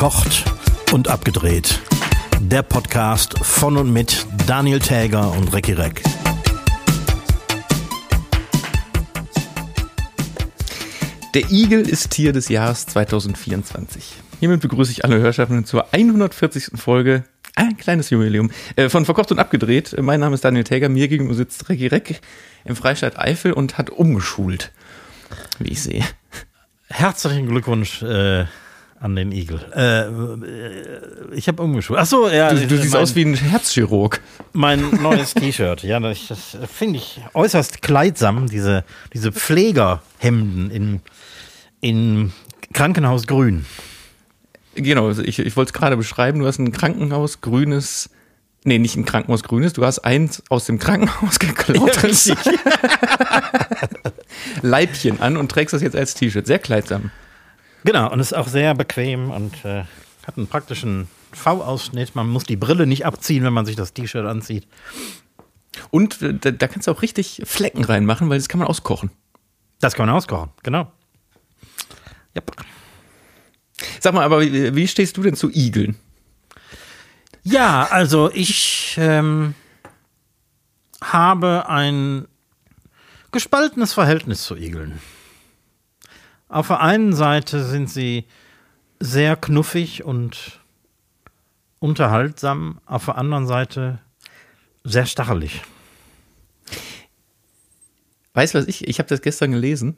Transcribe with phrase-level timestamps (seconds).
[0.00, 0.44] Verkocht
[0.92, 1.78] und abgedreht.
[2.40, 6.02] Der Podcast von und mit Daniel Täger und Recki Reck.
[11.34, 14.14] Der Igel ist Tier des Jahres 2024.
[14.38, 16.80] Hiermit begrüße ich alle Hörschaffenden zur 140.
[16.80, 19.94] Folge, ein kleines Jubiläum, äh, von Verkocht und Abgedreht.
[20.00, 22.22] Mein Name ist Daniel Täger, mir gegenüber sitzt Recki Reck
[22.64, 24.72] im Freistaat Eifel und hat umgeschult,
[25.58, 26.06] wie ich sehe.
[26.88, 28.46] Herzlichen Glückwunsch äh,
[29.00, 29.60] an den Igel.
[29.74, 31.98] Äh, äh, ich habe umgeschult.
[31.98, 32.52] Ach so, ja.
[32.52, 34.20] Du, du siehst mein, aus wie ein Herzchirurg.
[34.52, 35.82] Mein neues T-Shirt.
[35.82, 41.00] Ja, das, das finde ich äußerst kleidsam, diese, diese Pflegerhemden in,
[41.80, 42.32] in
[42.74, 43.64] Krankenhausgrün.
[44.74, 46.40] Genau, also ich, ich wollte es gerade beschreiben.
[46.40, 48.10] Du hast ein Krankenhausgrünes,
[48.64, 51.96] nee, nicht ein Krankenhausgrünes, du hast eins aus dem Krankenhaus geklaut.
[52.26, 52.36] Ja,
[54.62, 56.46] Leibchen an und trägst das jetzt als T-Shirt.
[56.46, 57.10] Sehr kleidsam.
[57.84, 59.84] Genau, und ist auch sehr bequem und äh,
[60.26, 62.14] hat einen praktischen V-Ausschnitt.
[62.14, 64.66] Man muss die Brille nicht abziehen, wenn man sich das T-Shirt anzieht.
[65.90, 69.10] Und äh, da, da kannst du auch richtig Flecken reinmachen, weil das kann man auskochen.
[69.80, 70.90] Das kann man auskochen, genau.
[72.36, 72.52] Yep.
[73.98, 75.96] Sag mal, aber wie, wie stehst du denn zu Igeln?
[77.42, 79.54] Ja, also ich ähm,
[81.02, 82.28] habe ein
[83.32, 85.00] gespaltenes Verhältnis zu Igeln.
[86.50, 88.24] Auf der einen Seite sind sie
[88.98, 90.58] sehr knuffig und
[91.78, 94.00] unterhaltsam, auf der anderen Seite
[94.82, 95.62] sehr stachelig.
[98.34, 98.88] Weißt du was ich?
[98.88, 99.96] Ich habe das gestern gelesen,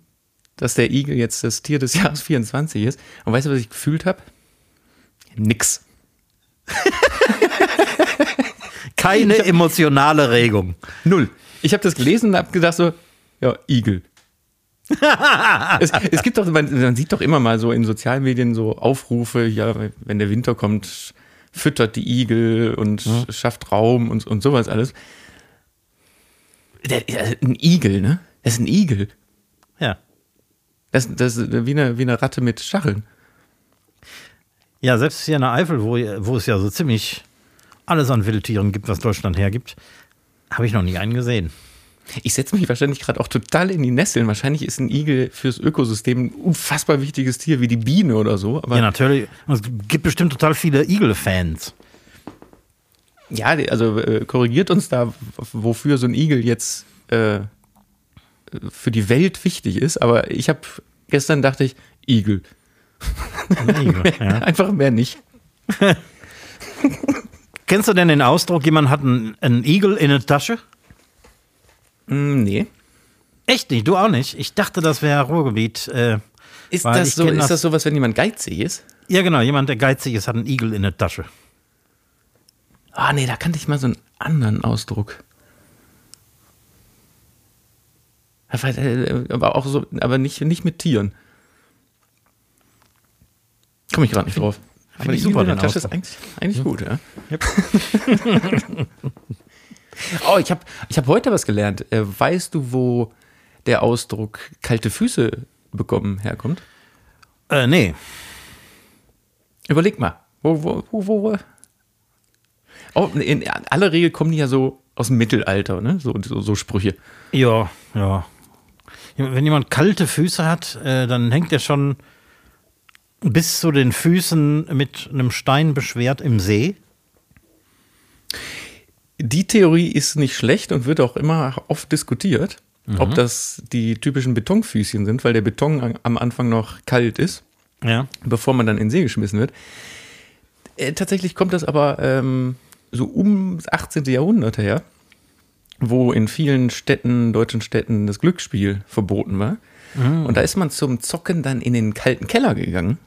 [0.56, 3.00] dass der Igel jetzt das Tier des Jahres 24 ist.
[3.24, 4.20] Und weißt du, was ich gefühlt habe?
[5.34, 5.86] Nix.
[8.96, 10.74] Keine emotionale Regung.
[11.04, 11.30] Null.
[11.62, 12.92] Ich habe das gelesen und habe gedacht so,
[13.40, 14.02] ja, Igel.
[15.80, 18.76] Es, es, gibt doch, man, man, sieht doch immer mal so in sozialen Medien so
[18.76, 21.14] Aufrufe, ja, wenn der Winter kommt,
[21.52, 23.24] füttert die Igel und ja.
[23.30, 24.92] schafft Raum und, und sowas alles.
[26.84, 27.04] Der,
[27.42, 28.18] ein Igel, ne?
[28.42, 29.08] Das ist ein Igel.
[29.78, 29.98] Ja.
[30.90, 33.04] Das, das ist wie eine, wie eine Ratte mit Stacheln.
[34.80, 35.92] Ja, selbst hier in der Eifel, wo,
[36.26, 37.22] wo es ja so ziemlich
[37.86, 39.76] alles an Wildtieren gibt, was Deutschland hergibt,
[40.50, 41.50] habe ich noch nie einen gesehen.
[42.22, 44.26] Ich setze mich wahrscheinlich gerade auch total in die Nesseln.
[44.26, 48.62] Wahrscheinlich ist ein Igel fürs Ökosystem ein unfassbar wichtiges Tier wie die Biene oder so.
[48.68, 49.28] ja, natürlich.
[49.48, 51.74] Es gibt bestimmt total viele Igel-Fans.
[53.30, 55.14] Ja, also äh, korrigiert uns da,
[55.52, 57.40] wofür so ein Igel jetzt äh,
[58.70, 60.02] für die Welt wichtig ist.
[60.02, 60.60] Aber ich habe
[61.08, 61.76] gestern dachte ich,
[62.06, 62.42] Igel.
[63.80, 64.38] Igel ja.
[64.38, 65.18] Einfach mehr nicht.
[67.66, 70.58] Kennst du denn den Ausdruck, jemand hat einen, einen Igel in der Tasche?
[72.12, 72.66] Mm, nee.
[73.46, 73.88] Echt nicht?
[73.88, 74.38] Du auch nicht?
[74.38, 75.88] Ich dachte, das wäre Ruhrgebiet.
[75.88, 76.18] Äh,
[76.70, 78.84] ist, das so, ist das sowas, wenn jemand geizig ist?
[79.08, 79.40] Ja, genau.
[79.40, 81.24] Jemand, der geizig ist, hat einen Igel in der Tasche.
[82.92, 85.22] Ah, nee, da kannte ich mal so einen anderen Ausdruck.
[88.48, 91.12] Aber auch so, aber nicht, nicht mit Tieren.
[93.94, 94.58] Komme ich gerade nicht drauf.
[94.98, 96.62] Aber die super in der Tasche ist eigentlich, eigentlich ja.
[96.62, 96.98] gut, ja.
[97.30, 97.44] Yep.
[100.28, 101.90] oh, ich habe ich hab heute was gelernt.
[101.92, 103.12] Äh, weißt du, wo
[103.66, 105.30] der Ausdruck kalte Füße
[105.72, 106.62] bekommen herkommt?
[107.48, 107.94] Äh, nee.
[109.68, 110.20] Überleg mal.
[110.42, 111.36] Wo, wo, wo, wo?
[112.94, 115.98] Oh, in aller Regel kommen die ja so aus dem Mittelalter, ne?
[116.00, 116.96] So, so, so Sprüche.
[117.32, 118.26] Ja, ja.
[119.16, 121.96] Wenn jemand kalte Füße hat, äh, dann hängt er schon
[123.20, 126.76] bis zu den Füßen mit einem Stein beschwert im See.
[129.24, 132.56] Die Theorie ist nicht schlecht und wird auch immer oft diskutiert,
[132.86, 132.98] mhm.
[132.98, 137.42] ob das die typischen Betonfüßchen sind, weil der Beton am Anfang noch kalt ist,
[137.84, 138.08] ja.
[138.24, 139.52] bevor man dann in See geschmissen wird.
[140.76, 142.56] Äh, tatsächlich kommt das aber ähm,
[142.90, 144.04] so um das 18.
[144.04, 144.82] Jahrhundert her,
[145.78, 149.58] wo in vielen Städten, deutschen Städten, das Glücksspiel verboten war.
[149.94, 150.26] Mhm.
[150.26, 152.98] Und da ist man zum Zocken dann in den kalten Keller gegangen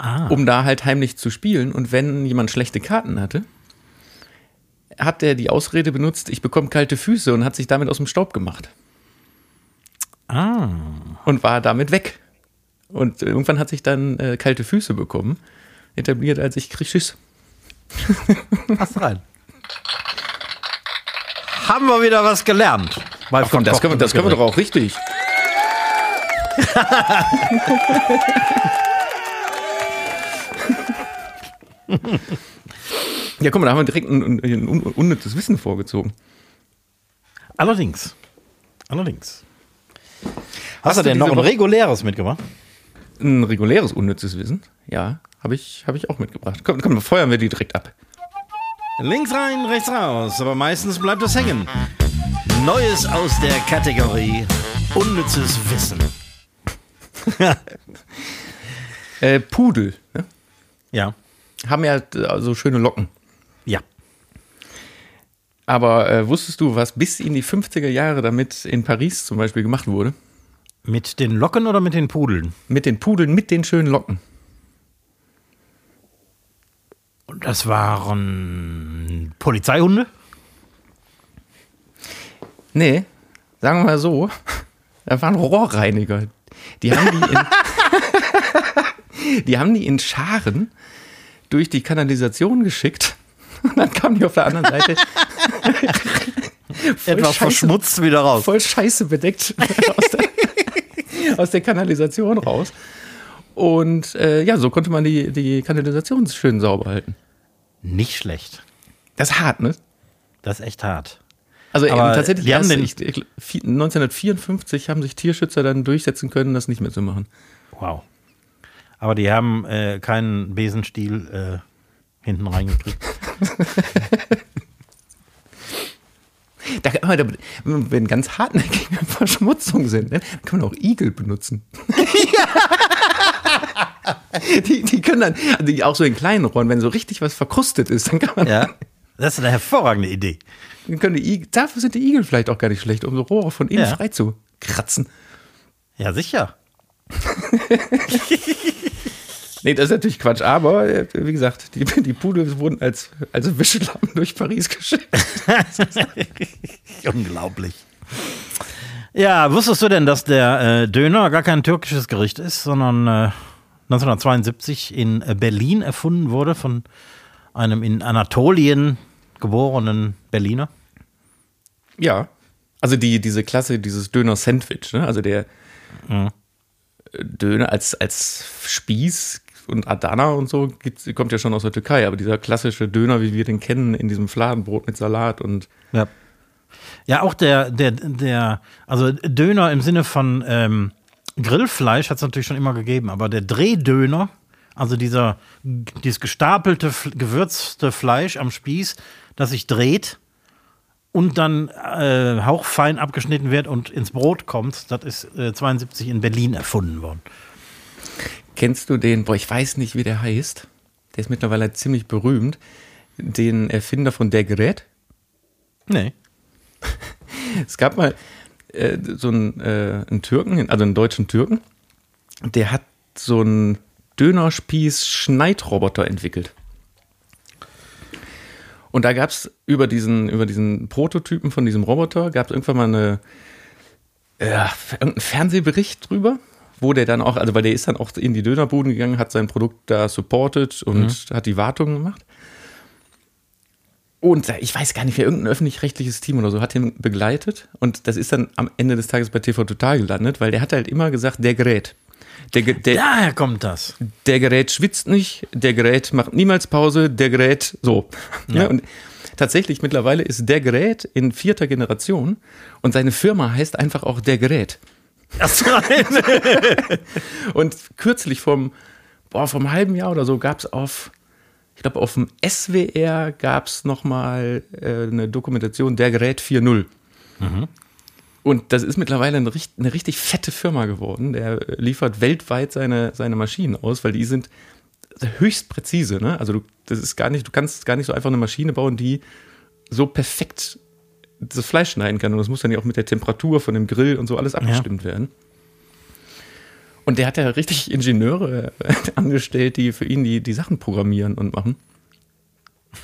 [0.00, 0.26] ah.
[0.28, 1.72] um da halt heimlich zu spielen.
[1.72, 3.44] Und wenn jemand schlechte Karten hatte,
[5.00, 8.06] hat er die Ausrede benutzt, ich bekomme kalte Füße und hat sich damit aus dem
[8.06, 8.68] Staub gemacht.
[10.28, 10.68] Ah.
[11.24, 12.20] Und war damit weg.
[12.88, 15.38] Und irgendwann hat sich dann äh, kalte Füße bekommen,
[15.96, 17.16] etabliert als ich krieg Schiss.
[18.76, 19.20] Passt rein.
[21.68, 23.00] Haben wir wieder was gelernt.
[23.30, 24.94] Ach komm, das können, wir, das können wir doch auch richtig.
[33.40, 36.12] ja, guck mal, da haben wir direkt ein, ein, ein unnützes Wissen vorgezogen.
[37.56, 38.14] Allerdings.
[38.88, 39.44] Allerdings.
[40.22, 40.32] Hast,
[40.82, 42.38] Hast du denn noch ein reguläres mitgemacht?
[43.20, 46.60] Ein reguläres unnützes Wissen, ja, habe ich, hab ich auch mitgebracht.
[46.64, 47.92] Komm, komm, feuern wir die direkt ab.
[49.02, 51.66] Links rein, rechts raus, aber meistens bleibt es hängen.
[52.64, 54.46] Neues aus der Kategorie
[54.94, 55.98] Unnützes Wissen.
[59.22, 60.24] Äh, Pudel ne?
[60.92, 61.14] Ja.
[61.68, 63.08] haben ja äh, so schöne Locken.
[65.70, 69.62] Aber äh, wusstest du, was bis in die 50er Jahre damit in Paris zum Beispiel
[69.62, 70.14] gemacht wurde?
[70.82, 72.52] Mit den Locken oder mit den Pudeln?
[72.66, 74.18] Mit den Pudeln, mit den schönen Locken.
[77.26, 80.08] Und das waren Polizeihunde?
[82.72, 83.04] Nee,
[83.60, 84.28] sagen wir mal so,
[85.06, 86.24] da waren Rohrreiniger.
[86.82, 87.38] Die haben die in,
[89.44, 90.72] die haben die in Scharen
[91.48, 93.14] durch die Kanalisation geschickt.
[93.62, 94.96] Und dann kamen die auf der anderen Seite
[97.06, 98.44] Etwas verschmutzt wieder raus.
[98.44, 99.54] voll scheiße bedeckt
[99.96, 102.72] aus der, aus der Kanalisation raus.
[103.54, 107.16] Und äh, ja, so konnte man die, die Kanalisation schön sauber halten.
[107.82, 108.62] Nicht schlecht.
[109.16, 109.74] Das ist hart, ne?
[110.42, 111.20] Das ist echt hart.
[111.72, 116.68] Also eben tatsächlich, die haben den- ich, 1954 haben sich Tierschützer dann durchsetzen können, das
[116.68, 117.26] nicht mehr zu machen.
[117.78, 118.02] Wow.
[118.98, 122.98] Aber die haben äh, keinen Besenstiel äh, hinten reingekriegt.
[126.82, 126.90] Da
[127.64, 131.62] wenn ganz hartnäckige Verschmutzungen sind, ne, dann kann man auch Igel benutzen.
[134.66, 137.34] die, die können dann, also die auch so in kleinen Rohren, wenn so richtig was
[137.34, 138.68] verkrustet ist, dann kann man, Ja.
[139.16, 140.38] Das ist eine hervorragende Idee.
[140.88, 143.22] dann können die Igel, dafür sind die Igel vielleicht auch gar nicht schlecht, um so
[143.22, 143.96] Rohre von innen Ja.
[143.96, 145.08] frei zu kratzen.
[145.96, 146.56] Ja, sicher.
[149.62, 153.58] Nee, das ist natürlich Quatsch, aber äh, wie gesagt, die, die Pudel wurden als, als
[153.58, 155.08] Wischelappen durch Paris geschickt.
[157.04, 157.74] Unglaublich.
[159.12, 163.30] Ja, wusstest du denn, dass der äh, Döner gar kein türkisches Gericht ist, sondern äh,
[163.90, 166.84] 1972 in Berlin erfunden wurde von
[167.52, 168.98] einem in Anatolien
[169.40, 170.68] geborenen Berliner?
[171.98, 172.28] Ja.
[172.80, 175.06] Also die, diese Klasse, dieses Döner-Sandwich, ne?
[175.06, 175.44] also der
[176.08, 176.28] Mhm.
[177.12, 180.72] äh, Döner als, als Spieß und Adana und so
[181.14, 184.08] kommt ja schon aus der Türkei, aber dieser klassische Döner, wie wir den kennen, in
[184.08, 186.06] diesem Fladenbrot mit Salat und Ja.
[187.06, 190.92] Ja, auch der, der, der, also Döner im Sinne von ähm,
[191.40, 194.28] Grillfleisch hat es natürlich schon immer gegeben, aber der Drehdöner,
[194.74, 198.96] also dieser, dieses gestapelte, gewürzte Fleisch am Spieß,
[199.36, 200.18] das sich dreht
[201.12, 206.20] und dann äh, hauchfein abgeschnitten wird und ins Brot kommt, das ist äh, 72 in
[206.20, 207.22] Berlin erfunden worden.
[208.60, 210.68] Kennst du den, boah, ich weiß nicht, wie der heißt,
[211.16, 212.58] der ist mittlerweile ziemlich berühmt,
[213.16, 214.84] den Erfinder von Der Gerät?
[215.86, 216.12] Nee.
[217.66, 218.14] Es gab mal
[218.74, 221.62] äh, so einen, äh, einen Türken, also einen deutschen Türken,
[222.42, 222.82] der hat
[223.16, 223.78] so einen
[224.18, 226.52] Dönerspieß-Schneidroboter entwickelt.
[228.90, 232.76] Und da gab es über diesen, über diesen Prototypen von diesem Roboter, gab es irgendwann
[232.76, 233.20] mal eine,
[234.38, 236.38] ja, irgendeinen Fernsehbericht drüber,
[236.80, 239.32] wo der dann auch, also weil der ist dann auch in die Dönerbuden gegangen, hat
[239.32, 242.24] sein Produkt da supported und hat die Wartung gemacht.
[244.20, 247.68] Und ich weiß gar nicht, wer irgendein öffentlich-rechtliches Team oder so hat ihn begleitet.
[247.78, 250.74] Und das ist dann am Ende des Tages bei TV Total gelandet, weil der hat
[250.74, 251.94] halt immer gesagt, der Gerät.
[252.54, 253.94] Der, der, Daher kommt das.
[254.26, 258.08] der Gerät schwitzt nicht, der Gerät macht niemals Pause, der Gerät so.
[258.48, 258.66] Ja.
[258.66, 258.82] Und
[259.36, 262.36] tatsächlich mittlerweile ist der Gerät in vierter Generation
[262.82, 264.78] und seine Firma heißt einfach auch der Gerät.
[265.38, 265.64] Das
[267.54, 268.72] Und kürzlich vom,
[269.30, 271.10] boah, vom halben Jahr oder so gab es auf,
[271.76, 276.84] ich glaube, auf dem SWR gab es nochmal äh, eine Dokumentation Der Gerät 4.0.
[278.42, 281.32] Und das ist mittlerweile eine, eine richtig fette Firma geworden.
[281.32, 284.48] Der liefert weltweit seine, seine Maschinen aus, weil die sind
[285.38, 286.18] höchst präzise.
[286.18, 286.38] Ne?
[286.40, 288.96] Also du, das ist gar nicht, du kannst gar nicht so einfach eine Maschine bauen,
[288.96, 289.20] die
[289.90, 290.78] so perfekt
[291.40, 292.32] das Fleisch schneiden kann.
[292.32, 294.54] Und das muss dann ja auch mit der Temperatur von dem Grill und so alles
[294.54, 295.28] abgestimmt werden.
[297.04, 301.34] Und der hat ja richtig Ingenieure äh, angestellt, die für ihn die, die Sachen programmieren
[301.34, 301.76] und machen.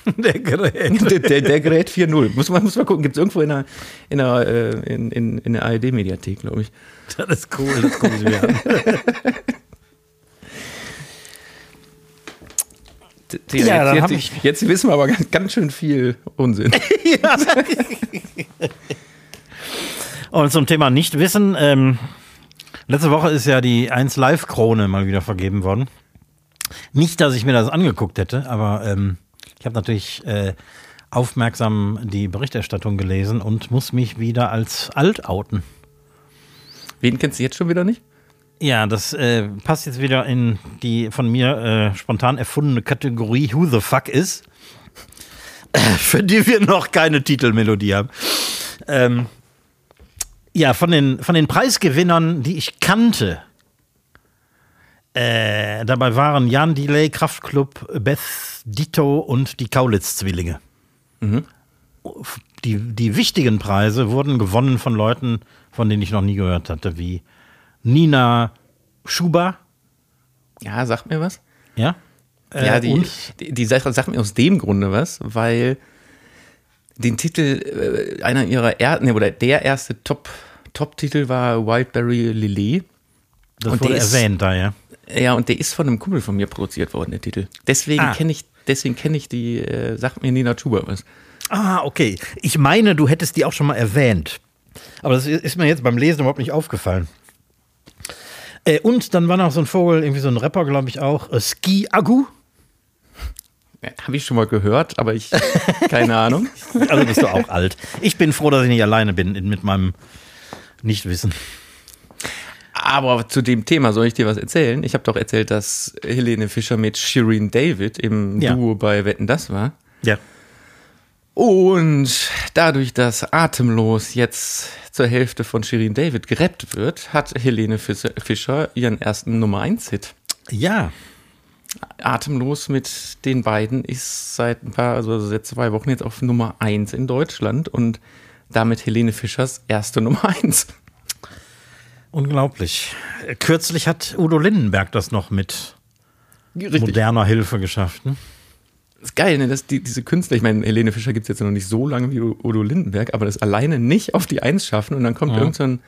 [0.16, 1.00] der Gerät.
[1.10, 2.30] Der, der, der Gerät 4.0.
[2.34, 3.64] Muss man, muss man gucken, gibt es irgendwo in der,
[4.10, 6.72] in der, äh, in, in, in der ARD-Mediathek, glaube ich.
[7.16, 8.60] Das ist cool, das gucke ich mir an.
[13.28, 16.72] T- t- Ja, jetzt, jetzt, jetzt wissen wir aber ganz, ganz schön viel Unsinn.
[20.30, 21.98] Und zum Thema Nichtwissen, ähm,
[22.88, 25.86] letzte Woche ist ja die 1 Live-Krone mal wieder vergeben worden.
[26.92, 29.18] Nicht, dass ich mir das angeguckt hätte, aber ähm,
[29.58, 30.54] ich habe natürlich äh,
[31.10, 35.62] aufmerksam die Berichterstattung gelesen und muss mich wieder als alt outen.
[37.00, 38.02] Wen kennst du jetzt schon wieder nicht?
[38.60, 43.66] Ja, das äh, passt jetzt wieder in die von mir äh, spontan erfundene Kategorie Who
[43.66, 44.42] the fuck is,
[45.98, 48.08] für die wir noch keine Titelmelodie haben.
[48.88, 49.26] Ähm,
[50.54, 53.42] ja, von den, von den Preisgewinnern, die ich kannte,
[55.12, 58.18] äh, dabei waren Jan Delay, Kraftklub, Beth
[58.64, 60.60] Ditto und die Kaulitz-Zwillinge.
[62.64, 66.98] Die, die wichtigen Preise wurden gewonnen von Leuten, von denen ich noch nie gehört hatte,
[66.98, 67.22] wie
[67.86, 68.52] Nina
[69.04, 69.58] Schuber.
[70.60, 71.40] Ja, sagt mir was.
[71.76, 71.94] Ja,
[72.52, 73.06] ja, Äh, die, und
[73.40, 75.76] die, die Sache sagt mir aus dem Grunde was, weil
[76.96, 80.28] den Titel, äh, einer ihrer er, nee, oder der erste Top,
[80.72, 82.84] Top-Titel war Wildberry Lillet.
[83.60, 84.72] das und wurde der ist- erwähnt da, ja.
[85.14, 87.46] Ja, und der ist von einem Kumpel von mir produziert worden, der Titel.
[87.68, 88.12] Deswegen Ah.
[88.14, 91.04] kenne ich, deswegen kenne ich die, äh, sagt mir Nina Chuba was.
[91.48, 92.18] Ah, okay.
[92.42, 94.40] Ich meine, du hättest die auch schon mal erwähnt.
[95.02, 97.06] Aber das ist mir jetzt beim Lesen überhaupt nicht aufgefallen.
[98.66, 101.32] Äh, und dann war noch so ein Vogel, irgendwie so ein Rapper, glaube ich auch,
[101.32, 102.24] äh, Ski Agu.
[104.02, 105.30] Habe ich schon mal gehört, aber ich,
[105.88, 106.48] keine Ahnung.
[106.88, 107.76] Also bist du auch alt.
[108.00, 109.94] Ich bin froh, dass ich nicht alleine bin in- mit meinem
[110.82, 111.32] Nichtwissen.
[112.72, 114.82] Aber zu dem Thema soll ich dir was erzählen?
[114.82, 118.54] Ich habe doch erzählt, dass Helene Fischer mit Shireen David im Ja.
[118.54, 119.72] Duo bei Wetten das war.
[120.02, 120.18] Ja.
[121.36, 128.10] Und dadurch, dass Atemlos jetzt zur Hälfte von Shirin David gerappt wird, hat Helene Fis-
[128.24, 130.14] Fischer ihren ersten Nummer 1 Hit.
[130.50, 130.92] Ja.
[132.02, 136.54] Atemlos mit den beiden ist seit ein paar, also seit zwei Wochen jetzt auf Nummer
[136.60, 138.00] 1 in Deutschland und
[138.48, 140.68] damit Helene Fischers erste Nummer 1.
[142.12, 142.94] Unglaublich.
[143.40, 145.76] Kürzlich hat Udo Lindenberg das noch mit
[146.54, 148.06] moderner Hilfe geschafft.
[148.06, 148.16] Ne?
[149.00, 149.46] Das ist geil, ne?
[149.48, 152.10] dass die, diese Künstler, ich meine, Helene Fischer gibt es jetzt noch nicht so lange
[152.10, 155.38] wie Udo Lindenberg, aber das alleine nicht auf die Eins schaffen und dann kommt Ja.
[155.38, 155.80] irgend so ein,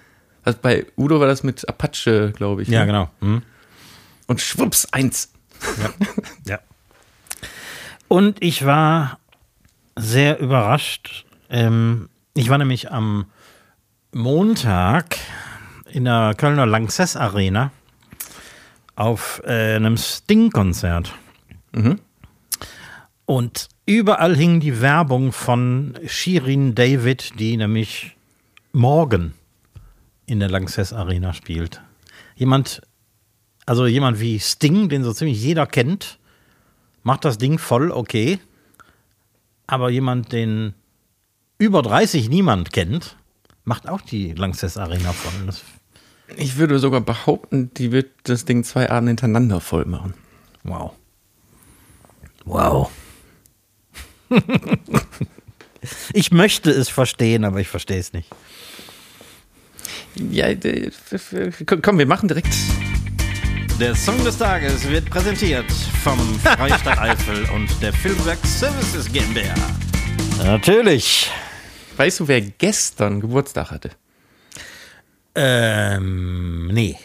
[0.44, 2.68] also bei Udo war das mit Apache, glaube ich.
[2.68, 2.86] Ja, ne?
[2.86, 3.10] genau.
[3.20, 3.42] Hm.
[4.26, 5.32] Und schwupps, eins.
[6.46, 6.60] Ja.
[8.08, 9.18] Und ich war
[9.96, 11.26] sehr überrascht.
[11.50, 13.26] Ähm, ich war nämlich am
[14.12, 15.16] Montag
[15.90, 17.70] in der Kölner Lanxess Arena
[18.96, 21.14] auf äh, einem Sting-Konzert.
[23.28, 28.16] Und überall hing die Werbung von Shirin David, die nämlich
[28.72, 29.34] morgen
[30.24, 31.82] in der Lanxess Arena spielt.
[32.36, 32.80] Jemand,
[33.66, 36.18] also jemand wie Sting, den so ziemlich jeder kennt,
[37.02, 38.38] macht das Ding voll okay.
[39.66, 40.72] Aber jemand, den
[41.58, 43.18] über 30 niemand kennt,
[43.64, 45.44] macht auch die Lanxess Arena voll.
[45.44, 45.64] Das,
[46.38, 50.14] Ich würde sogar behaupten, die wird das Ding zwei Abende hintereinander voll machen.
[50.62, 50.94] wow.
[52.46, 52.90] Wow.
[56.12, 58.28] ich möchte es verstehen, aber ich verstehe es nicht.
[60.16, 60.48] Ja,
[61.82, 62.54] komm, wir machen direkt.
[63.78, 65.70] Der Song des Tages wird präsentiert
[66.02, 69.54] vom Freistaat Eifel und der Filmwerk Services GmbH.
[70.38, 71.30] Natürlich.
[71.96, 73.90] Weißt du, wer gestern Geburtstag hatte?
[75.34, 76.98] Ähm, nee.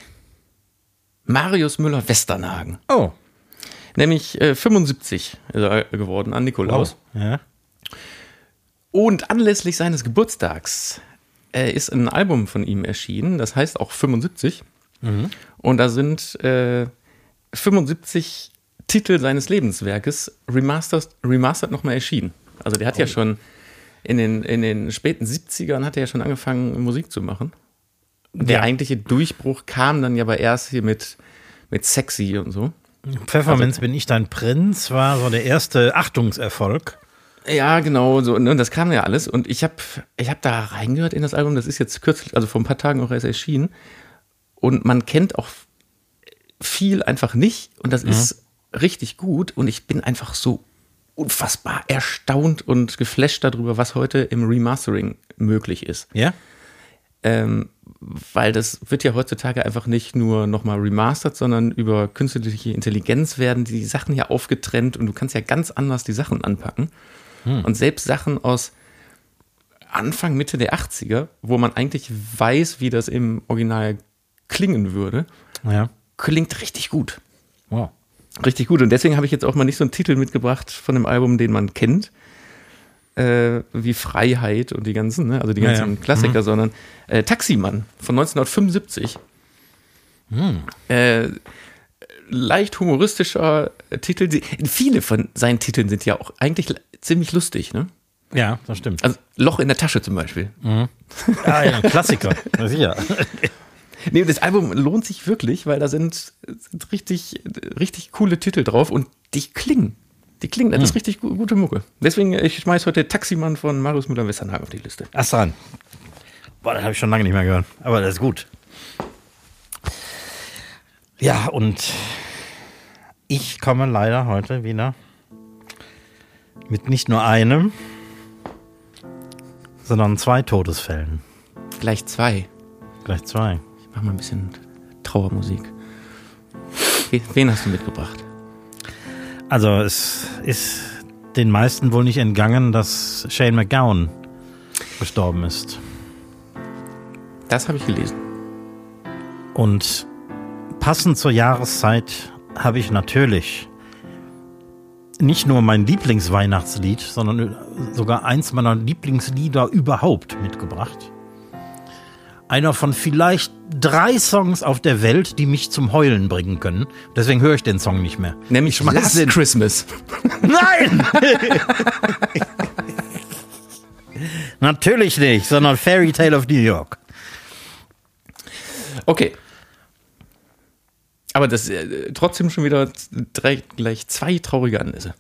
[1.26, 2.80] Marius Müller-Westernhagen.
[2.90, 3.12] Oh.
[3.96, 6.96] Nämlich äh, 75 ist er geworden an Nikolaus.
[7.14, 7.40] Ja.
[8.92, 11.02] Und anlässlich seines Geburtstags
[11.54, 14.64] äh, ist ein Album von ihm erschienen, das heißt auch 75.
[15.58, 16.86] Und da sind äh,
[17.54, 18.52] 75
[18.88, 22.34] Titel seines Lebenswerkes remastered, remastered nochmal erschienen.
[22.64, 23.38] Also der hat ja schon
[24.04, 27.52] in den, in den späten 70ern hat er ja schon angefangen, Musik zu machen.
[28.34, 28.62] Der Ja.
[28.64, 31.18] eigentliche Durchbruch kam dann ja aber erst hier mit,
[31.70, 32.72] mit Sexy und so.
[33.26, 36.98] Pfefferminz bin ich dein Prinz war so der erste Achtungserfolg.
[37.48, 39.28] Ja, genau, so, ne, das kam ja alles.
[39.28, 39.76] Und ich habe
[40.16, 42.78] ich hab da reingehört in das Album, das ist jetzt kürzlich, also vor ein paar
[42.78, 43.70] Tagen auch erst erschienen.
[44.56, 45.50] Und man kennt auch
[46.62, 47.72] viel einfach nicht.
[47.80, 48.44] Und das ist
[48.80, 49.52] richtig gut.
[49.58, 50.64] Und ich bin einfach so
[51.16, 56.08] unfassbar erstaunt und geflasht darüber, was heute im Remastering möglich ist.
[56.14, 56.34] Ja?
[57.24, 57.70] Ähm,
[58.34, 63.64] weil das wird ja heutzutage einfach nicht nur nochmal remastert, sondern über künstliche Intelligenz werden
[63.64, 66.90] die Sachen ja aufgetrennt und du kannst ja ganz anders die Sachen anpacken.
[67.46, 68.72] Und selbst Sachen aus
[69.92, 73.98] Anfang, Mitte der 80er, wo man eigentlich weiß, wie das im Original
[74.48, 75.26] klingen würde,
[75.64, 75.90] Ja.
[76.18, 77.22] klingt richtig gut.
[77.70, 77.90] Wow.
[78.46, 78.82] Richtig gut.
[78.82, 81.38] Und deswegen habe ich jetzt auch mal nicht so einen Titel mitgebracht von einem Album,
[81.38, 82.12] den man kennt,
[83.16, 85.42] äh, wie Freiheit und die ganzen, ne?
[85.42, 86.02] also die ganzen ja.
[86.02, 86.72] Klassiker, sondern
[87.08, 89.18] äh, Taximann von 1975.
[90.88, 91.28] Äh,
[92.30, 94.42] leicht humoristischer Titel.
[94.66, 97.74] Viele von seinen Titeln sind ja auch eigentlich ziemlich lustig.
[97.74, 97.88] Ne?
[98.34, 99.04] Ja, das stimmt.
[99.04, 100.50] Also Loch in der Tasche zum Beispiel.
[100.64, 102.36] Ah, ja, ein Klassiker.
[102.68, 102.96] Sicher.
[104.12, 107.42] Nee, das Album lohnt sich wirklich, weil da sind, sind richtig,
[107.80, 109.96] richtig coole Titel drauf und die klingen.
[110.44, 111.84] Die klingen, das ist richtig gu- gute Mucke.
[112.02, 115.06] Deswegen, ich schmeiß heute Taximann von Marius Müller-Westernhagen auf die Liste.
[115.14, 115.54] Ach dran.
[116.62, 117.66] Boah, das habe ich schon lange nicht mehr gehört.
[117.82, 118.48] Aber das ist gut.
[121.20, 121.94] Ja, und
[123.28, 124.94] ich komme leider heute wieder
[126.70, 127.72] mit nicht nur einem,
[129.84, 131.22] sondern zwei Todesfällen.
[131.80, 132.48] Gleich zwei.
[133.06, 133.60] Gleich zwei.
[133.82, 134.50] Ich mach mal ein bisschen
[135.04, 135.62] Trauermusik.
[137.12, 138.23] We- Wen hast du mitgebracht?
[139.54, 140.82] Also es ist
[141.36, 144.10] den meisten wohl nicht entgangen, dass Shane McGowan
[144.98, 145.80] gestorben ist.
[147.50, 148.18] Das habe ich gelesen.
[149.54, 150.08] Und
[150.80, 153.70] passend zur Jahreszeit habe ich natürlich
[155.20, 157.56] nicht nur mein Lieblingsweihnachtslied, sondern
[157.92, 161.13] sogar eins meiner Lieblingslieder überhaupt mitgebracht.
[162.50, 166.86] Einer von vielleicht drei Songs auf der Welt, die mich zum Heulen bringen können.
[167.16, 168.36] Deswegen höre ich den Song nicht mehr.
[168.50, 169.86] Nämlich Last den- Christmas.
[170.42, 171.04] Nein!
[174.60, 176.98] Natürlich nicht, sondern Fairy Tale of New York.
[179.06, 179.34] Okay.
[181.34, 182.92] Aber das ist äh, trotzdem schon wieder
[183.34, 185.16] drei, gleich zwei traurige Anlässe.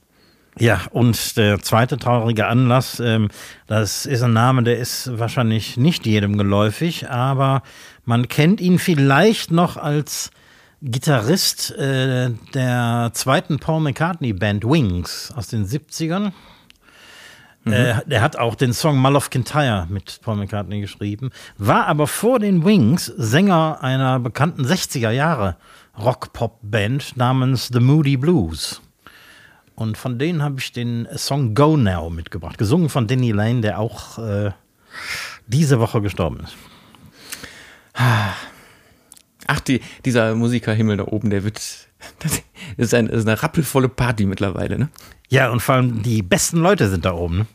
[0.60, 3.30] Ja, und der zweite traurige Anlass, ähm,
[3.66, 7.64] das ist ein Name, der ist wahrscheinlich nicht jedem geläufig, aber
[8.06, 10.30] man kennt ihn vielleicht noch als
[10.82, 16.34] Gitarrist äh, der zweiten Paul McCartney-Band Wings aus den 70ern.
[17.66, 22.08] Äh, der hat auch den Song Mull of Kintyre mit Paul McCartney geschrieben, war aber
[22.08, 25.56] vor den Wings Sänger einer bekannten 60er Jahre
[25.98, 28.82] Rock-Pop-Band namens The Moody Blues.
[29.76, 33.80] Und von denen habe ich den Song Go Now mitgebracht, gesungen von Danny Lane, der
[33.80, 34.52] auch äh,
[35.48, 36.56] diese Woche gestorben ist.
[37.94, 41.60] Ach, die, dieser Musikerhimmel da oben, der wird.
[42.20, 42.42] Das
[42.76, 44.90] ist, ein, ist eine rappelvolle Party mittlerweile, ne?
[45.30, 47.38] Ja, und vor allem die besten Leute sind da oben.
[47.38, 47.46] Ne?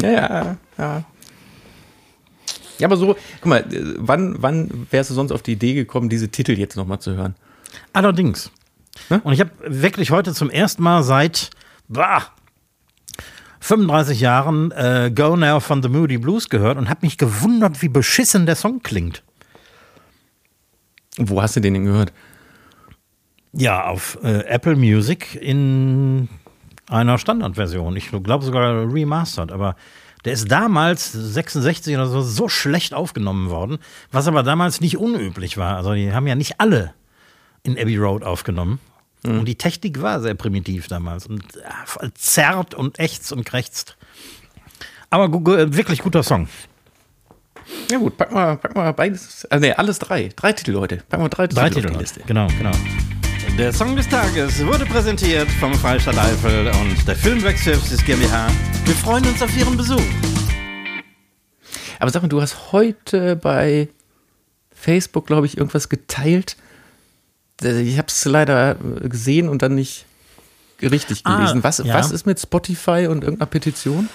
[0.00, 1.04] Ja, ja, ja.
[2.78, 6.08] Ja, aber so, guck mal, äh, wann, wann wärst du sonst auf die Idee gekommen,
[6.08, 7.34] diese Titel jetzt nochmal zu hören?
[7.92, 8.50] Allerdings.
[9.08, 9.20] Ne?
[9.24, 11.50] Und ich habe wirklich heute zum ersten Mal seit
[11.88, 12.22] bah,
[13.60, 17.88] 35 Jahren äh, Go Now von The Moody Blues gehört und habe mich gewundert, wie
[17.88, 19.22] beschissen der Song klingt.
[21.16, 22.12] Wo hast du den denn gehört?
[23.52, 26.28] Ja, auf äh, Apple Music in
[26.88, 27.96] einer Standardversion.
[27.96, 29.76] Ich glaube sogar remastered, aber
[30.24, 33.78] der ist damals 66 oder so so schlecht aufgenommen worden,
[34.10, 35.76] was aber damals nicht unüblich war.
[35.76, 36.94] Also die haben ja nicht alle
[37.62, 38.80] in Abbey Road aufgenommen.
[39.24, 43.96] Und die Technik war sehr primitiv damals und äh, zerrt und ächzt und krächzt.
[45.10, 46.48] Aber wirklich guter Song.
[47.88, 49.44] Ja gut, pack mal, pack mal beides.
[49.44, 50.30] Also nee, alles drei.
[50.34, 51.04] Drei Titel heute.
[51.08, 51.90] Pack mal drei, Drei Titel Titel.
[51.90, 52.20] auf die Liste.
[52.26, 52.72] Genau, genau.
[53.56, 58.48] Der Song des Tages wurde präsentiert vom Freistaat Eifel und der Filmwerk Services GmbH.
[58.86, 60.02] Wir freuen uns auf Ihren Besuch.
[62.00, 63.88] Aber sag mal, du hast heute bei
[64.74, 66.56] Facebook, glaube ich, irgendwas geteilt.
[67.64, 70.06] Äh, Ich habe es leider gesehen und dann nicht
[70.82, 71.62] richtig Ah, gelesen.
[71.62, 71.94] was, ja.
[71.94, 74.08] was ist mit Spotify und irgendeiner Petition?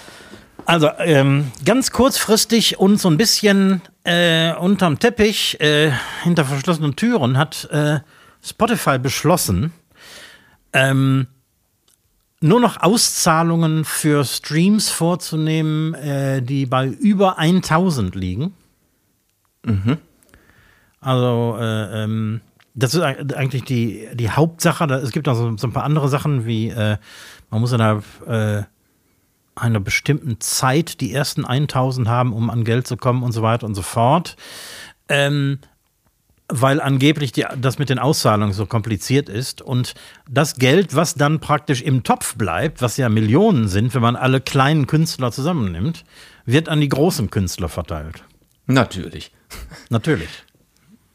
[0.65, 5.91] Also ähm, ganz kurzfristig und so ein bisschen äh, unterm Teppich, äh,
[6.23, 7.99] hinter verschlossenen Türen, hat äh,
[8.43, 9.71] Spotify beschlossen,
[10.73, 11.27] ähm,
[12.41, 18.53] nur noch Auszahlungen für Streams vorzunehmen, äh, die bei über 1000 liegen.
[21.01, 22.41] Also, äh, ähm,
[22.77, 24.85] das ist eig- eigentlich die, die Hauptsache.
[24.85, 26.97] Es gibt auch so, so ein paar andere Sachen, wie äh,
[27.49, 28.63] man muss in einer, äh,
[29.55, 33.65] einer bestimmten Zeit die ersten 1000 haben, um an Geld zu kommen und so weiter
[33.65, 34.35] und so fort.
[35.09, 35.59] Ähm,
[36.49, 39.61] weil angeblich die, das mit den Auszahlungen so kompliziert ist.
[39.61, 39.95] Und
[40.29, 44.39] das Geld, was dann praktisch im Topf bleibt, was ja Millionen sind, wenn man alle
[44.39, 46.05] kleinen Künstler zusammennimmt,
[46.45, 48.23] wird an die großen Künstler verteilt.
[48.65, 49.31] Natürlich.
[49.89, 50.29] Natürlich.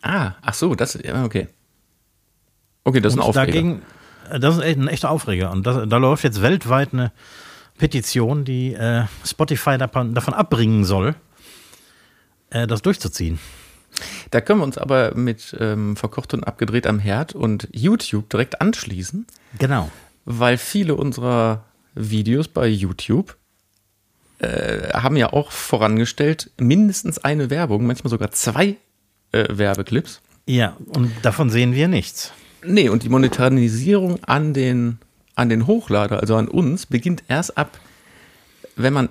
[0.02, 1.48] Ah, ach so, das, ja, okay.
[2.84, 3.46] Okay, das ist ein Aufreger.
[3.46, 3.82] dagegen,
[4.30, 5.50] äh, das ist ein echter Aufreger.
[5.52, 7.12] Und das, da läuft jetzt weltweit eine
[7.78, 11.14] Petition, die äh, Spotify davon, davon abbringen soll,
[12.50, 13.38] äh, das durchzuziehen.
[14.30, 18.60] Da können wir uns aber mit ähm, verkocht und abgedreht am Herd und YouTube direkt
[18.60, 19.26] anschließen,
[19.58, 19.90] Genau.
[20.24, 23.36] weil viele unserer Videos bei YouTube
[24.38, 28.76] äh, haben ja auch vorangestellt, mindestens eine Werbung, manchmal sogar zwei
[29.33, 30.21] äh, Werbeclips.
[30.47, 32.33] Ja, und davon sehen wir nichts.
[32.64, 34.99] Nee, und die Monetarisierung an den,
[35.35, 37.79] an den Hochlader, also an uns, beginnt erst ab,
[38.77, 39.09] wenn man,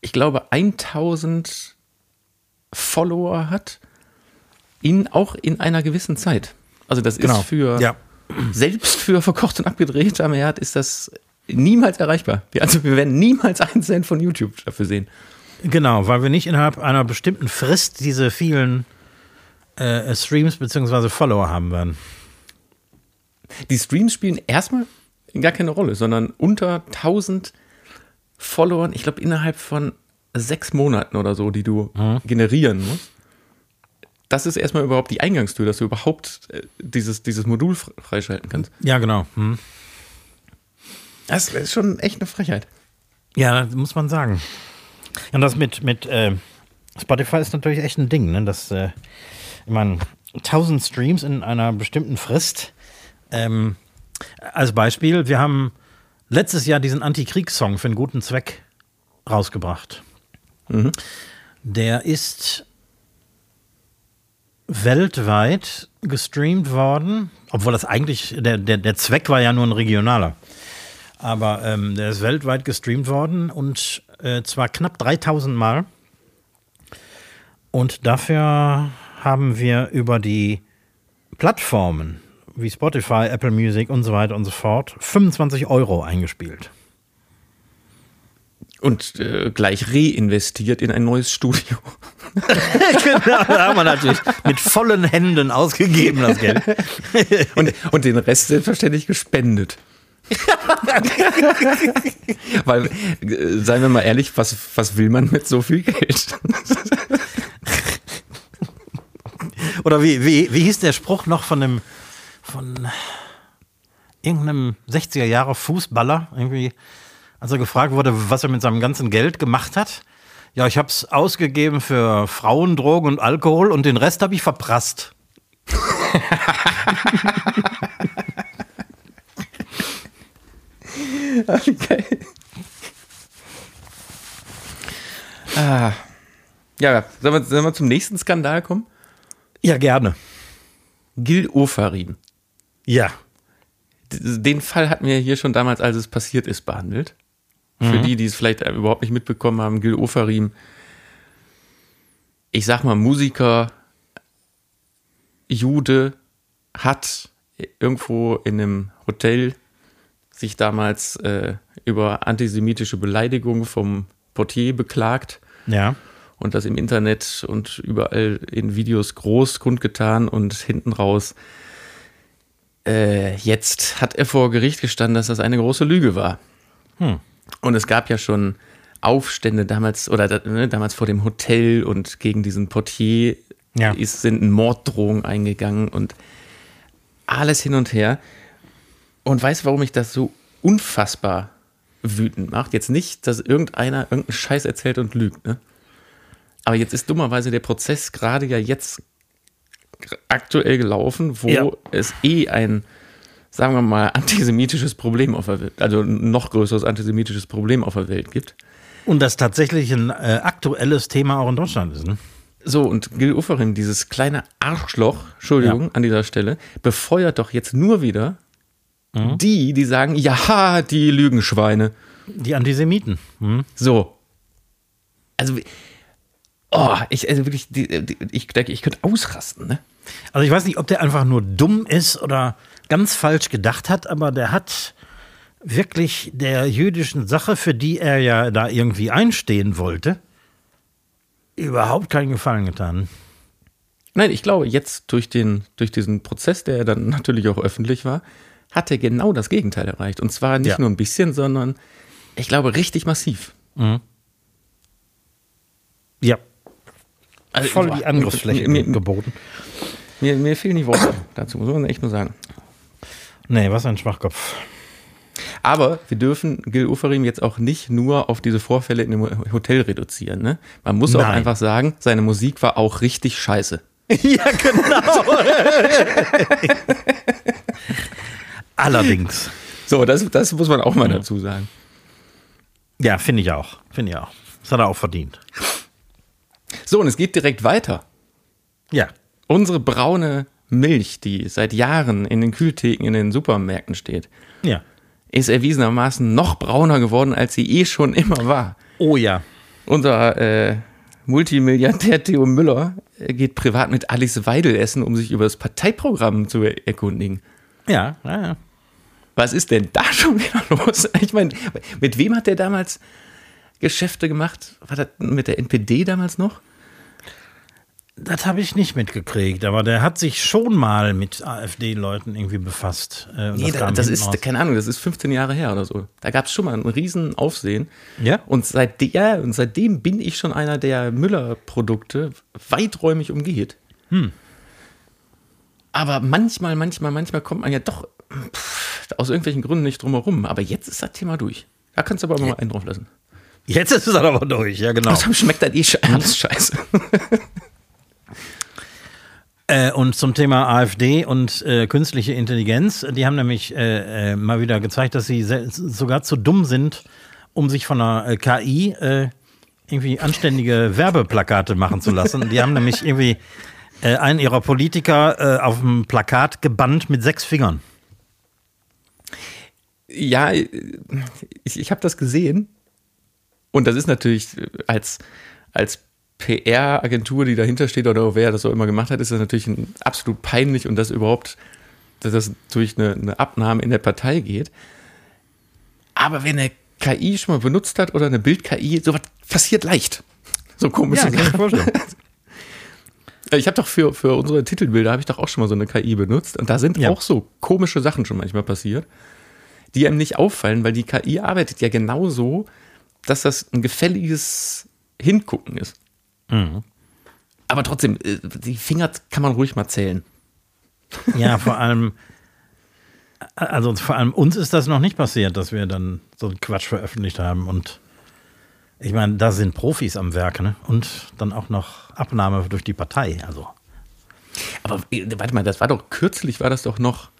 [0.00, 1.74] ich glaube, 1000
[2.72, 3.78] Follower hat
[4.82, 6.54] in, auch in einer gewissen Zeit.
[6.86, 7.40] Also das Genau.
[7.40, 7.96] ist für, Ja.
[8.52, 11.10] selbst für verkocht und abgedreht am Herd ist das
[11.46, 12.42] niemals erreichbar.
[12.60, 15.08] Also wir werden niemals einen Cent von YouTube dafür sehen.
[15.64, 18.84] Genau, weil wir nicht innerhalb einer bestimmten Frist diese vielen
[19.78, 21.08] äh, Streams bzw.
[21.08, 21.96] Follower haben werden.
[23.70, 24.86] Die Streams spielen erstmal
[25.40, 27.52] gar keine Rolle, sondern unter 1000
[28.36, 29.92] Followern, ich glaube innerhalb von
[30.36, 31.90] sechs Monaten oder so, die du
[32.24, 33.10] generieren musst.
[34.28, 38.50] Das ist erstmal überhaupt die Eingangstür, dass du überhaupt äh, dieses, dieses Modul fr- freischalten
[38.50, 38.70] kannst.
[38.80, 39.26] Ja, genau.
[39.34, 39.58] Hm.
[41.26, 42.66] Das ist schon echt eine Frechheit.
[43.36, 44.40] Ja, das muss man sagen.
[45.32, 46.32] Und das mit, mit äh,
[47.00, 48.44] Spotify ist natürlich echt ein Ding, ne?
[48.44, 48.90] Das, äh,
[49.68, 49.98] ich meine,
[50.32, 52.72] 1000 Streams in einer bestimmten Frist.
[53.30, 53.76] Ähm,
[54.40, 55.72] als Beispiel, wir haben
[56.30, 58.62] letztes Jahr diesen Antikriegssong für einen guten Zweck
[59.28, 60.02] rausgebracht.
[61.64, 62.64] Der ist
[64.68, 70.34] weltweit gestreamt worden, obwohl das eigentlich, der, der, der Zweck war ja nur ein regionaler.
[71.18, 75.84] Aber ähm, der ist weltweit gestreamt worden und äh, zwar knapp 3000 Mal.
[77.70, 78.90] Und dafür
[79.24, 80.60] haben wir über die
[81.38, 82.20] Plattformen
[82.56, 86.70] wie Spotify, Apple Music und so weiter und so fort 25 Euro eingespielt.
[88.80, 91.78] Und äh, gleich reinvestiert in ein neues Studio.
[93.04, 96.62] genau, da haben wir natürlich mit vollen Händen ausgegeben, das Geld.
[97.56, 99.78] Und, und den Rest selbstverständlich gespendet.
[102.64, 106.38] Weil, äh, seien wir mal ehrlich, was, was will man mit so viel Geld?
[109.84, 111.80] Oder wie, wie, wie hieß der Spruch noch von einem,
[112.42, 112.88] von
[114.22, 116.72] irgendeinem 60er Jahre Fußballer, irgendwie,
[117.40, 120.02] als er gefragt wurde, was er mit seinem ganzen Geld gemacht hat?
[120.54, 124.42] Ja, ich habe es ausgegeben für Frauen, Drogen und Alkohol und den Rest habe ich
[124.42, 125.12] verprasst.
[131.46, 132.04] Geil.
[135.56, 135.92] Ah.
[136.78, 138.86] Ja, sollen wir, sollen wir zum nächsten Skandal kommen?
[139.62, 140.14] Ja, gerne.
[141.16, 142.16] Gil Ofarim.
[142.86, 143.12] Ja.
[144.10, 147.14] Den Fall hatten wir hier schon damals, als es passiert ist, behandelt.
[147.80, 150.50] Für die, die es vielleicht überhaupt nicht mitbekommen haben, Gil Ofarim,
[152.50, 153.70] ich sag mal Musiker,
[155.48, 156.14] Jude,
[156.76, 157.28] hat
[157.78, 159.54] irgendwo in einem Hotel
[160.30, 165.94] sich damals äh, über antisemitische Beleidigungen vom Portier beklagt Ja.
[166.38, 171.34] Und das im Internet und überall in Videos groß kundgetan und hinten raus.
[172.86, 176.38] Äh, jetzt hat er vor Gericht gestanden, dass das eine große Lüge war.
[177.60, 178.54] Und es gab ja schon
[179.00, 183.36] Aufstände damals oder ne, damals vor dem Hotel und gegen diesen Portier
[183.76, 183.92] Ja.
[183.92, 186.14] ist, sind Morddrohungen eingegangen und
[187.26, 188.18] alles hin und her.
[189.22, 191.50] Und weißt du, warum mich das so unfassbar
[192.02, 192.72] wütend macht?
[192.72, 195.58] Jetzt nicht, dass irgendeiner irgendeinen Scheiß erzählt und lügt, ne?
[196.68, 199.00] Aber jetzt ist dummerweise der Prozess gerade ja jetzt
[200.28, 201.70] aktuell gelaufen, wo Ja.
[201.92, 202.84] es eh ein,
[203.50, 207.94] sagen wir mal, antisemitisches Problem auf der Welt, also ein noch größeres antisemitisches Problem auf
[207.94, 208.54] der Welt gibt.
[209.06, 212.06] Und das tatsächlich ein äh, aktuelles Thema auch in Deutschland ist.
[212.06, 212.18] Ne?
[212.62, 215.90] So, und Gil Uferin, dieses kleine Arschloch, Entschuldigung, Ja.
[215.94, 218.36] an dieser Stelle, befeuert doch jetzt nur wieder
[219.14, 221.92] die, die sagen, ja, die Lügenschweine.
[222.26, 223.18] Die Antisemiten.
[223.40, 223.64] Hm?
[223.74, 224.18] So.
[225.38, 225.56] Also,
[226.70, 229.78] oh, ich, also wirklich, die, die, ich denke, ich könnte ausrasten, ne?
[230.32, 232.56] Also ich weiß nicht, ob der einfach nur dumm ist oder
[232.88, 234.94] ganz falsch gedacht hat, aber der hat
[235.62, 240.18] wirklich der jüdischen Sache, für die er ja da irgendwie einstehen wollte,
[241.56, 243.08] überhaupt keinen Gefallen getan.
[244.14, 248.22] Nein, ich glaube, jetzt durch, den, durch diesen Prozess, der dann natürlich auch öffentlich war,
[248.72, 250.20] hat er genau das Gegenteil erreicht.
[250.20, 250.78] Und zwar nicht Ja.
[250.78, 251.74] nur ein bisschen, sondern
[252.36, 253.54] ich glaube richtig massiv.
[253.76, 254.00] Ja,
[257.58, 259.32] Also, voll die Angriffsfläche Mir, mir, geboten.
[260.20, 262.34] mir, mir fehlen die Worte dazu, muss man echt nur sagen.
[263.48, 264.56] Nee, was ein Schwachkopf.
[265.62, 269.82] Aber wir dürfen Gil Uferim jetzt auch nicht nur auf diese Vorfälle in dem Hotel
[269.82, 270.42] reduzieren.
[270.42, 270.58] Ne?
[270.84, 271.32] Man muss auch Nein.
[271.32, 273.80] einfach sagen, seine Musik war auch richtig scheiße.
[274.10, 275.36] ja, genau.
[278.76, 279.50] Allerdings.
[279.86, 281.68] So, das, das muss man auch mal dazu sagen.
[283.00, 283.78] Ja, finde ich auch.
[283.90, 284.30] Finde ich auch.
[284.62, 285.40] Das hat er auch verdient.
[286.88, 288.02] So, und es geht direkt weiter.
[288.90, 289.08] Ja.
[289.46, 294.30] Unsere braune Milch, die seit Jahren in den Kühltheken in den Supermärkten steht,
[294.62, 294.80] Ja.
[295.30, 298.76] ist erwiesenermaßen noch brauner geworden, als sie eh schon immer war.
[298.96, 299.42] Oh ja.
[299.84, 300.76] Unser äh,
[301.26, 306.62] Multimilliardär Theo Müller geht privat mit Alice Weidel essen, um sich über das Parteiprogramm zu
[306.62, 307.42] erkundigen.
[307.86, 308.56] Ja, ja, ja.
[309.36, 311.06] Was ist denn da schon wieder los?
[311.20, 311.50] Ich meine,
[312.00, 312.98] mit wem hat der damals
[313.78, 314.76] Geschäfte gemacht?
[314.86, 316.62] War das mit der NPD damals noch?
[318.20, 323.28] Das habe ich nicht mitgekriegt, aber der hat sich schon mal mit AfD-Leuten irgendwie befasst.
[323.36, 324.40] Äh, nee, das, das ist, raus.
[324.40, 326.06] keine Ahnung, das ist 15 Jahre her oder so.
[326.20, 327.88] Da gab es schon mal einen riesen Aufsehen.
[328.22, 328.40] Ja.
[328.46, 332.30] Und, seit, ja, und seitdem bin ich schon einer, der Müller-Produkte
[332.68, 333.76] weiträumig umgeht.
[334.08, 334.32] Hm.
[335.92, 338.08] Aber manchmal, manchmal, manchmal kommt man ja doch
[338.52, 340.44] pff, aus irgendwelchen Gründen nicht drum herum.
[340.44, 341.66] Aber jetzt ist das Thema durch.
[341.94, 343.06] Da kannst du aber mal einen drauf lassen.
[343.66, 345.10] Jetzt ist es aber durch, ja genau.
[345.10, 346.78] Außerdem schmeckt das eh alles scheiße.
[349.70, 354.62] Äh, und zum Thema AfD und äh, künstliche Intelligenz, die haben nämlich äh, äh mal
[354.62, 357.04] wieder gezeigt, dass sie sogar zu dumm sind,
[357.52, 358.96] um sich von einer äh, KI
[359.90, 362.48] irgendwie anständige Werbeplakate machen zu lassen.
[362.48, 363.36] Die haben nämlich irgendwie
[364.02, 367.80] einen ihrer Politiker auf dem Plakat gebannt mit sechs Fingern.
[370.06, 370.68] Ja, ich,
[371.64, 372.68] ich habe das gesehen.
[373.70, 374.48] Und das ist natürlich
[374.86, 375.18] als,
[375.72, 376.07] als
[376.38, 379.68] PR-Agentur, die dahinter steht oder wer das auch immer gemacht hat, ist das natürlich
[380.00, 381.56] absolut peinlich und das überhaupt,
[382.20, 384.70] dass das durch eine, eine Abnahme in der Partei geht.
[386.14, 386.70] Aber wenn eine
[387.00, 390.22] KI schon mal benutzt hat oder eine Bild-KI, sowas passiert leicht.
[390.76, 391.90] So komische ja, Sachen.
[393.50, 395.86] Ich habe doch für, für unsere Titelbilder habe ich doch auch schon mal so eine
[395.86, 397.10] KI benutzt und da sind ja.
[397.10, 399.06] auch so komische Sachen schon manchmal passiert,
[399.94, 402.66] die einem nicht auffallen, weil die KI arbeitet ja genauso,
[403.26, 404.88] dass das ein gefälliges
[405.20, 405.96] Hingucken ist.
[406.48, 406.82] Mhm.
[407.68, 410.24] Aber trotzdem, äh, die Finger kann man ruhig mal zählen.
[411.36, 412.12] Ja, vor allem,
[413.54, 416.88] also vor allem uns ist das noch nicht passiert, dass wir dann so einen Quatsch
[416.88, 417.68] veröffentlicht haben.
[417.68, 418.00] Und
[418.98, 420.74] ich meine, da sind Profis am Werk, ne?
[420.86, 423.38] Und dann auch noch Abnahme durch die Partei.
[423.46, 423.68] Also.
[424.82, 427.30] Aber äh, warte mal, das war doch kürzlich, war das doch noch.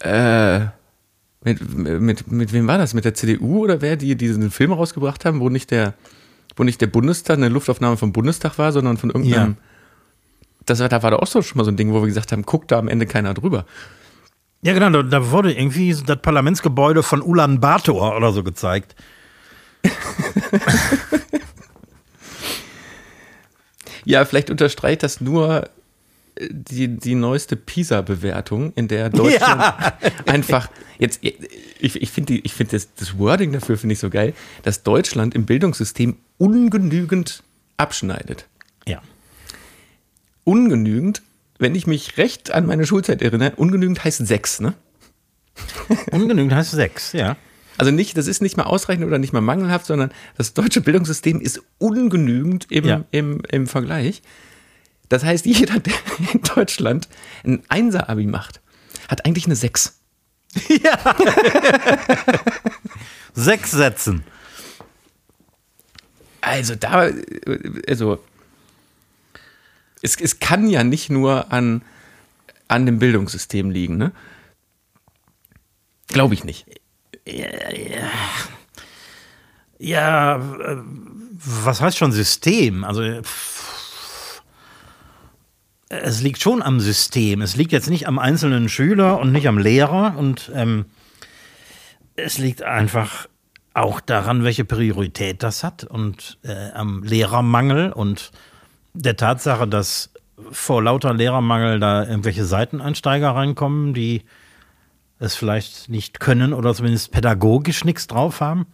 [0.00, 0.66] Äh,
[1.42, 2.94] mit, mit, mit wem war das?
[2.94, 5.94] Mit der CDU oder wer, die diesen Film rausgebracht haben, wo nicht der
[6.56, 9.50] wo nicht der Bundestag, eine Luftaufnahme vom Bundestag war, sondern von irgendeinem.
[9.52, 9.56] Ja.
[10.66, 12.42] Das, da war da auch so schon mal so ein Ding, wo wir gesagt haben,
[12.42, 13.66] guckt da am Ende keiner drüber.
[14.62, 18.94] Ja, genau, da, da wurde irgendwie das Parlamentsgebäude von Ulan Bator oder so gezeigt.
[24.06, 25.68] ja, vielleicht unterstreicht das nur
[26.40, 29.98] die, die neueste PISA-Bewertung, in der Deutschland ja.
[30.26, 30.68] einfach
[30.98, 35.34] jetzt, ich, ich finde find das, das Wording dafür finde ich so geil, dass Deutschland
[35.34, 37.42] im Bildungssystem ungenügend
[37.76, 38.46] abschneidet.
[38.86, 39.00] Ja.
[40.44, 41.22] Ungenügend,
[41.58, 44.74] wenn ich mich recht an meine Schulzeit erinnere, ungenügend heißt sechs, ne?
[46.10, 47.36] ungenügend heißt sechs, ja.
[47.76, 51.40] Also nicht, das ist nicht mal ausreichend oder nicht mal mangelhaft, sondern das deutsche Bildungssystem
[51.40, 53.04] ist ungenügend im, ja.
[53.10, 54.22] im, im Vergleich.
[55.08, 55.94] Das heißt, jeder, der
[56.32, 57.08] in Deutschland
[57.44, 58.60] ein Einser-Abi macht,
[59.08, 60.00] hat eigentlich eine Sechs.
[60.68, 61.16] Ja.
[63.34, 64.24] Sechs Sätzen.
[66.40, 67.10] Also da,
[67.88, 68.22] also
[70.02, 71.82] es, es kann ja nicht nur an,
[72.68, 74.12] an dem Bildungssystem liegen, ne?
[76.08, 76.66] Glaube ich nicht.
[77.26, 78.10] Ja, ja.
[79.78, 80.76] ja, äh,
[81.32, 82.84] was heißt schon System?
[82.84, 83.22] Also
[86.02, 87.42] es liegt schon am System.
[87.42, 90.86] Es liegt jetzt nicht am einzelnen Schüler und nicht am Lehrer und ähm,
[92.16, 93.28] es liegt einfach
[93.74, 98.30] auch daran, welche Priorität das hat und äh, am Lehrermangel und
[98.92, 100.10] der Tatsache, dass
[100.50, 104.22] vor lauter Lehrermangel da irgendwelche Seiteneinsteiger reinkommen, die
[105.18, 108.66] es vielleicht nicht können oder zumindest pädagogisch nichts drauf haben.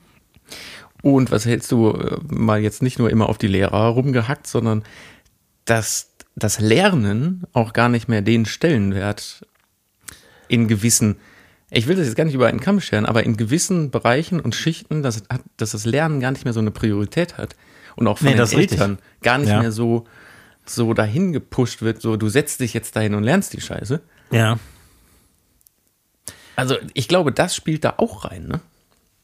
[1.02, 4.82] Und was hältst du äh, mal jetzt nicht nur immer auf die Lehrer rumgehackt, sondern
[5.64, 9.46] dass das Lernen auch gar nicht mehr den Stellenwert
[10.48, 11.16] in gewissen
[11.70, 14.54] ich will das jetzt gar nicht über einen Kamm scheren, aber in gewissen Bereichen und
[14.54, 15.22] Schichten, dass,
[15.56, 17.54] dass das Lernen gar nicht mehr so eine Priorität hat
[17.96, 19.22] und auch von nee, den Eltern richtig.
[19.22, 19.60] gar nicht ja.
[19.60, 20.06] mehr so,
[20.66, 24.00] so dahin gepusht wird, so du setzt dich jetzt dahin und lernst die Scheiße.
[24.32, 24.58] Ja.
[26.56, 28.60] Also ich glaube, das spielt da auch rein, ne?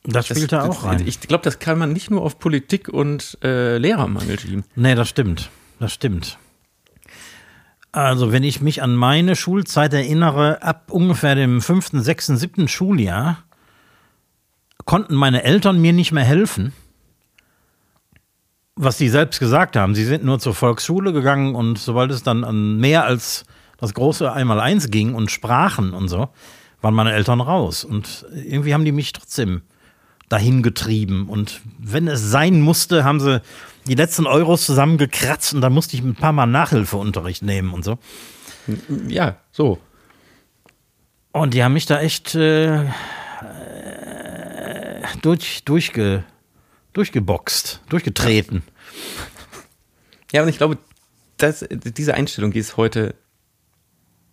[0.04, 1.04] Das spielt das, da auch rein.
[1.04, 4.64] Ich glaube, das kann man nicht nur auf Politik und äh, Lehrermangel schieben.
[4.76, 5.50] Nee, das stimmt.
[5.80, 6.38] Das stimmt.
[7.96, 13.38] Also, wenn ich mich an meine Schulzeit erinnere, ab ungefähr dem fünften, sechsten, siebten Schuljahr
[14.84, 16.74] konnten meine Eltern mir nicht mehr helfen,
[18.74, 19.94] was sie selbst gesagt haben.
[19.94, 23.46] Sie sind nur zur Volksschule gegangen und sobald es dann an mehr als
[23.78, 26.28] das große Einmaleins ging und Sprachen und so,
[26.82, 27.82] waren meine Eltern raus.
[27.82, 29.62] Und irgendwie haben die mich trotzdem
[30.28, 31.30] dahin getrieben.
[31.30, 33.40] Und wenn es sein musste, haben sie
[33.86, 37.98] die letzten Euros zusammengekratzt und da musste ich ein paar Mal Nachhilfeunterricht nehmen und so.
[39.08, 39.78] Ja, so.
[41.32, 42.88] Und die haben mich da echt äh, äh,
[45.22, 46.24] durch, durchge,
[46.94, 48.62] durchgeboxt, durchgetreten.
[50.32, 50.78] Ja, und ich glaube,
[51.36, 53.14] das, diese Einstellung, die ist heute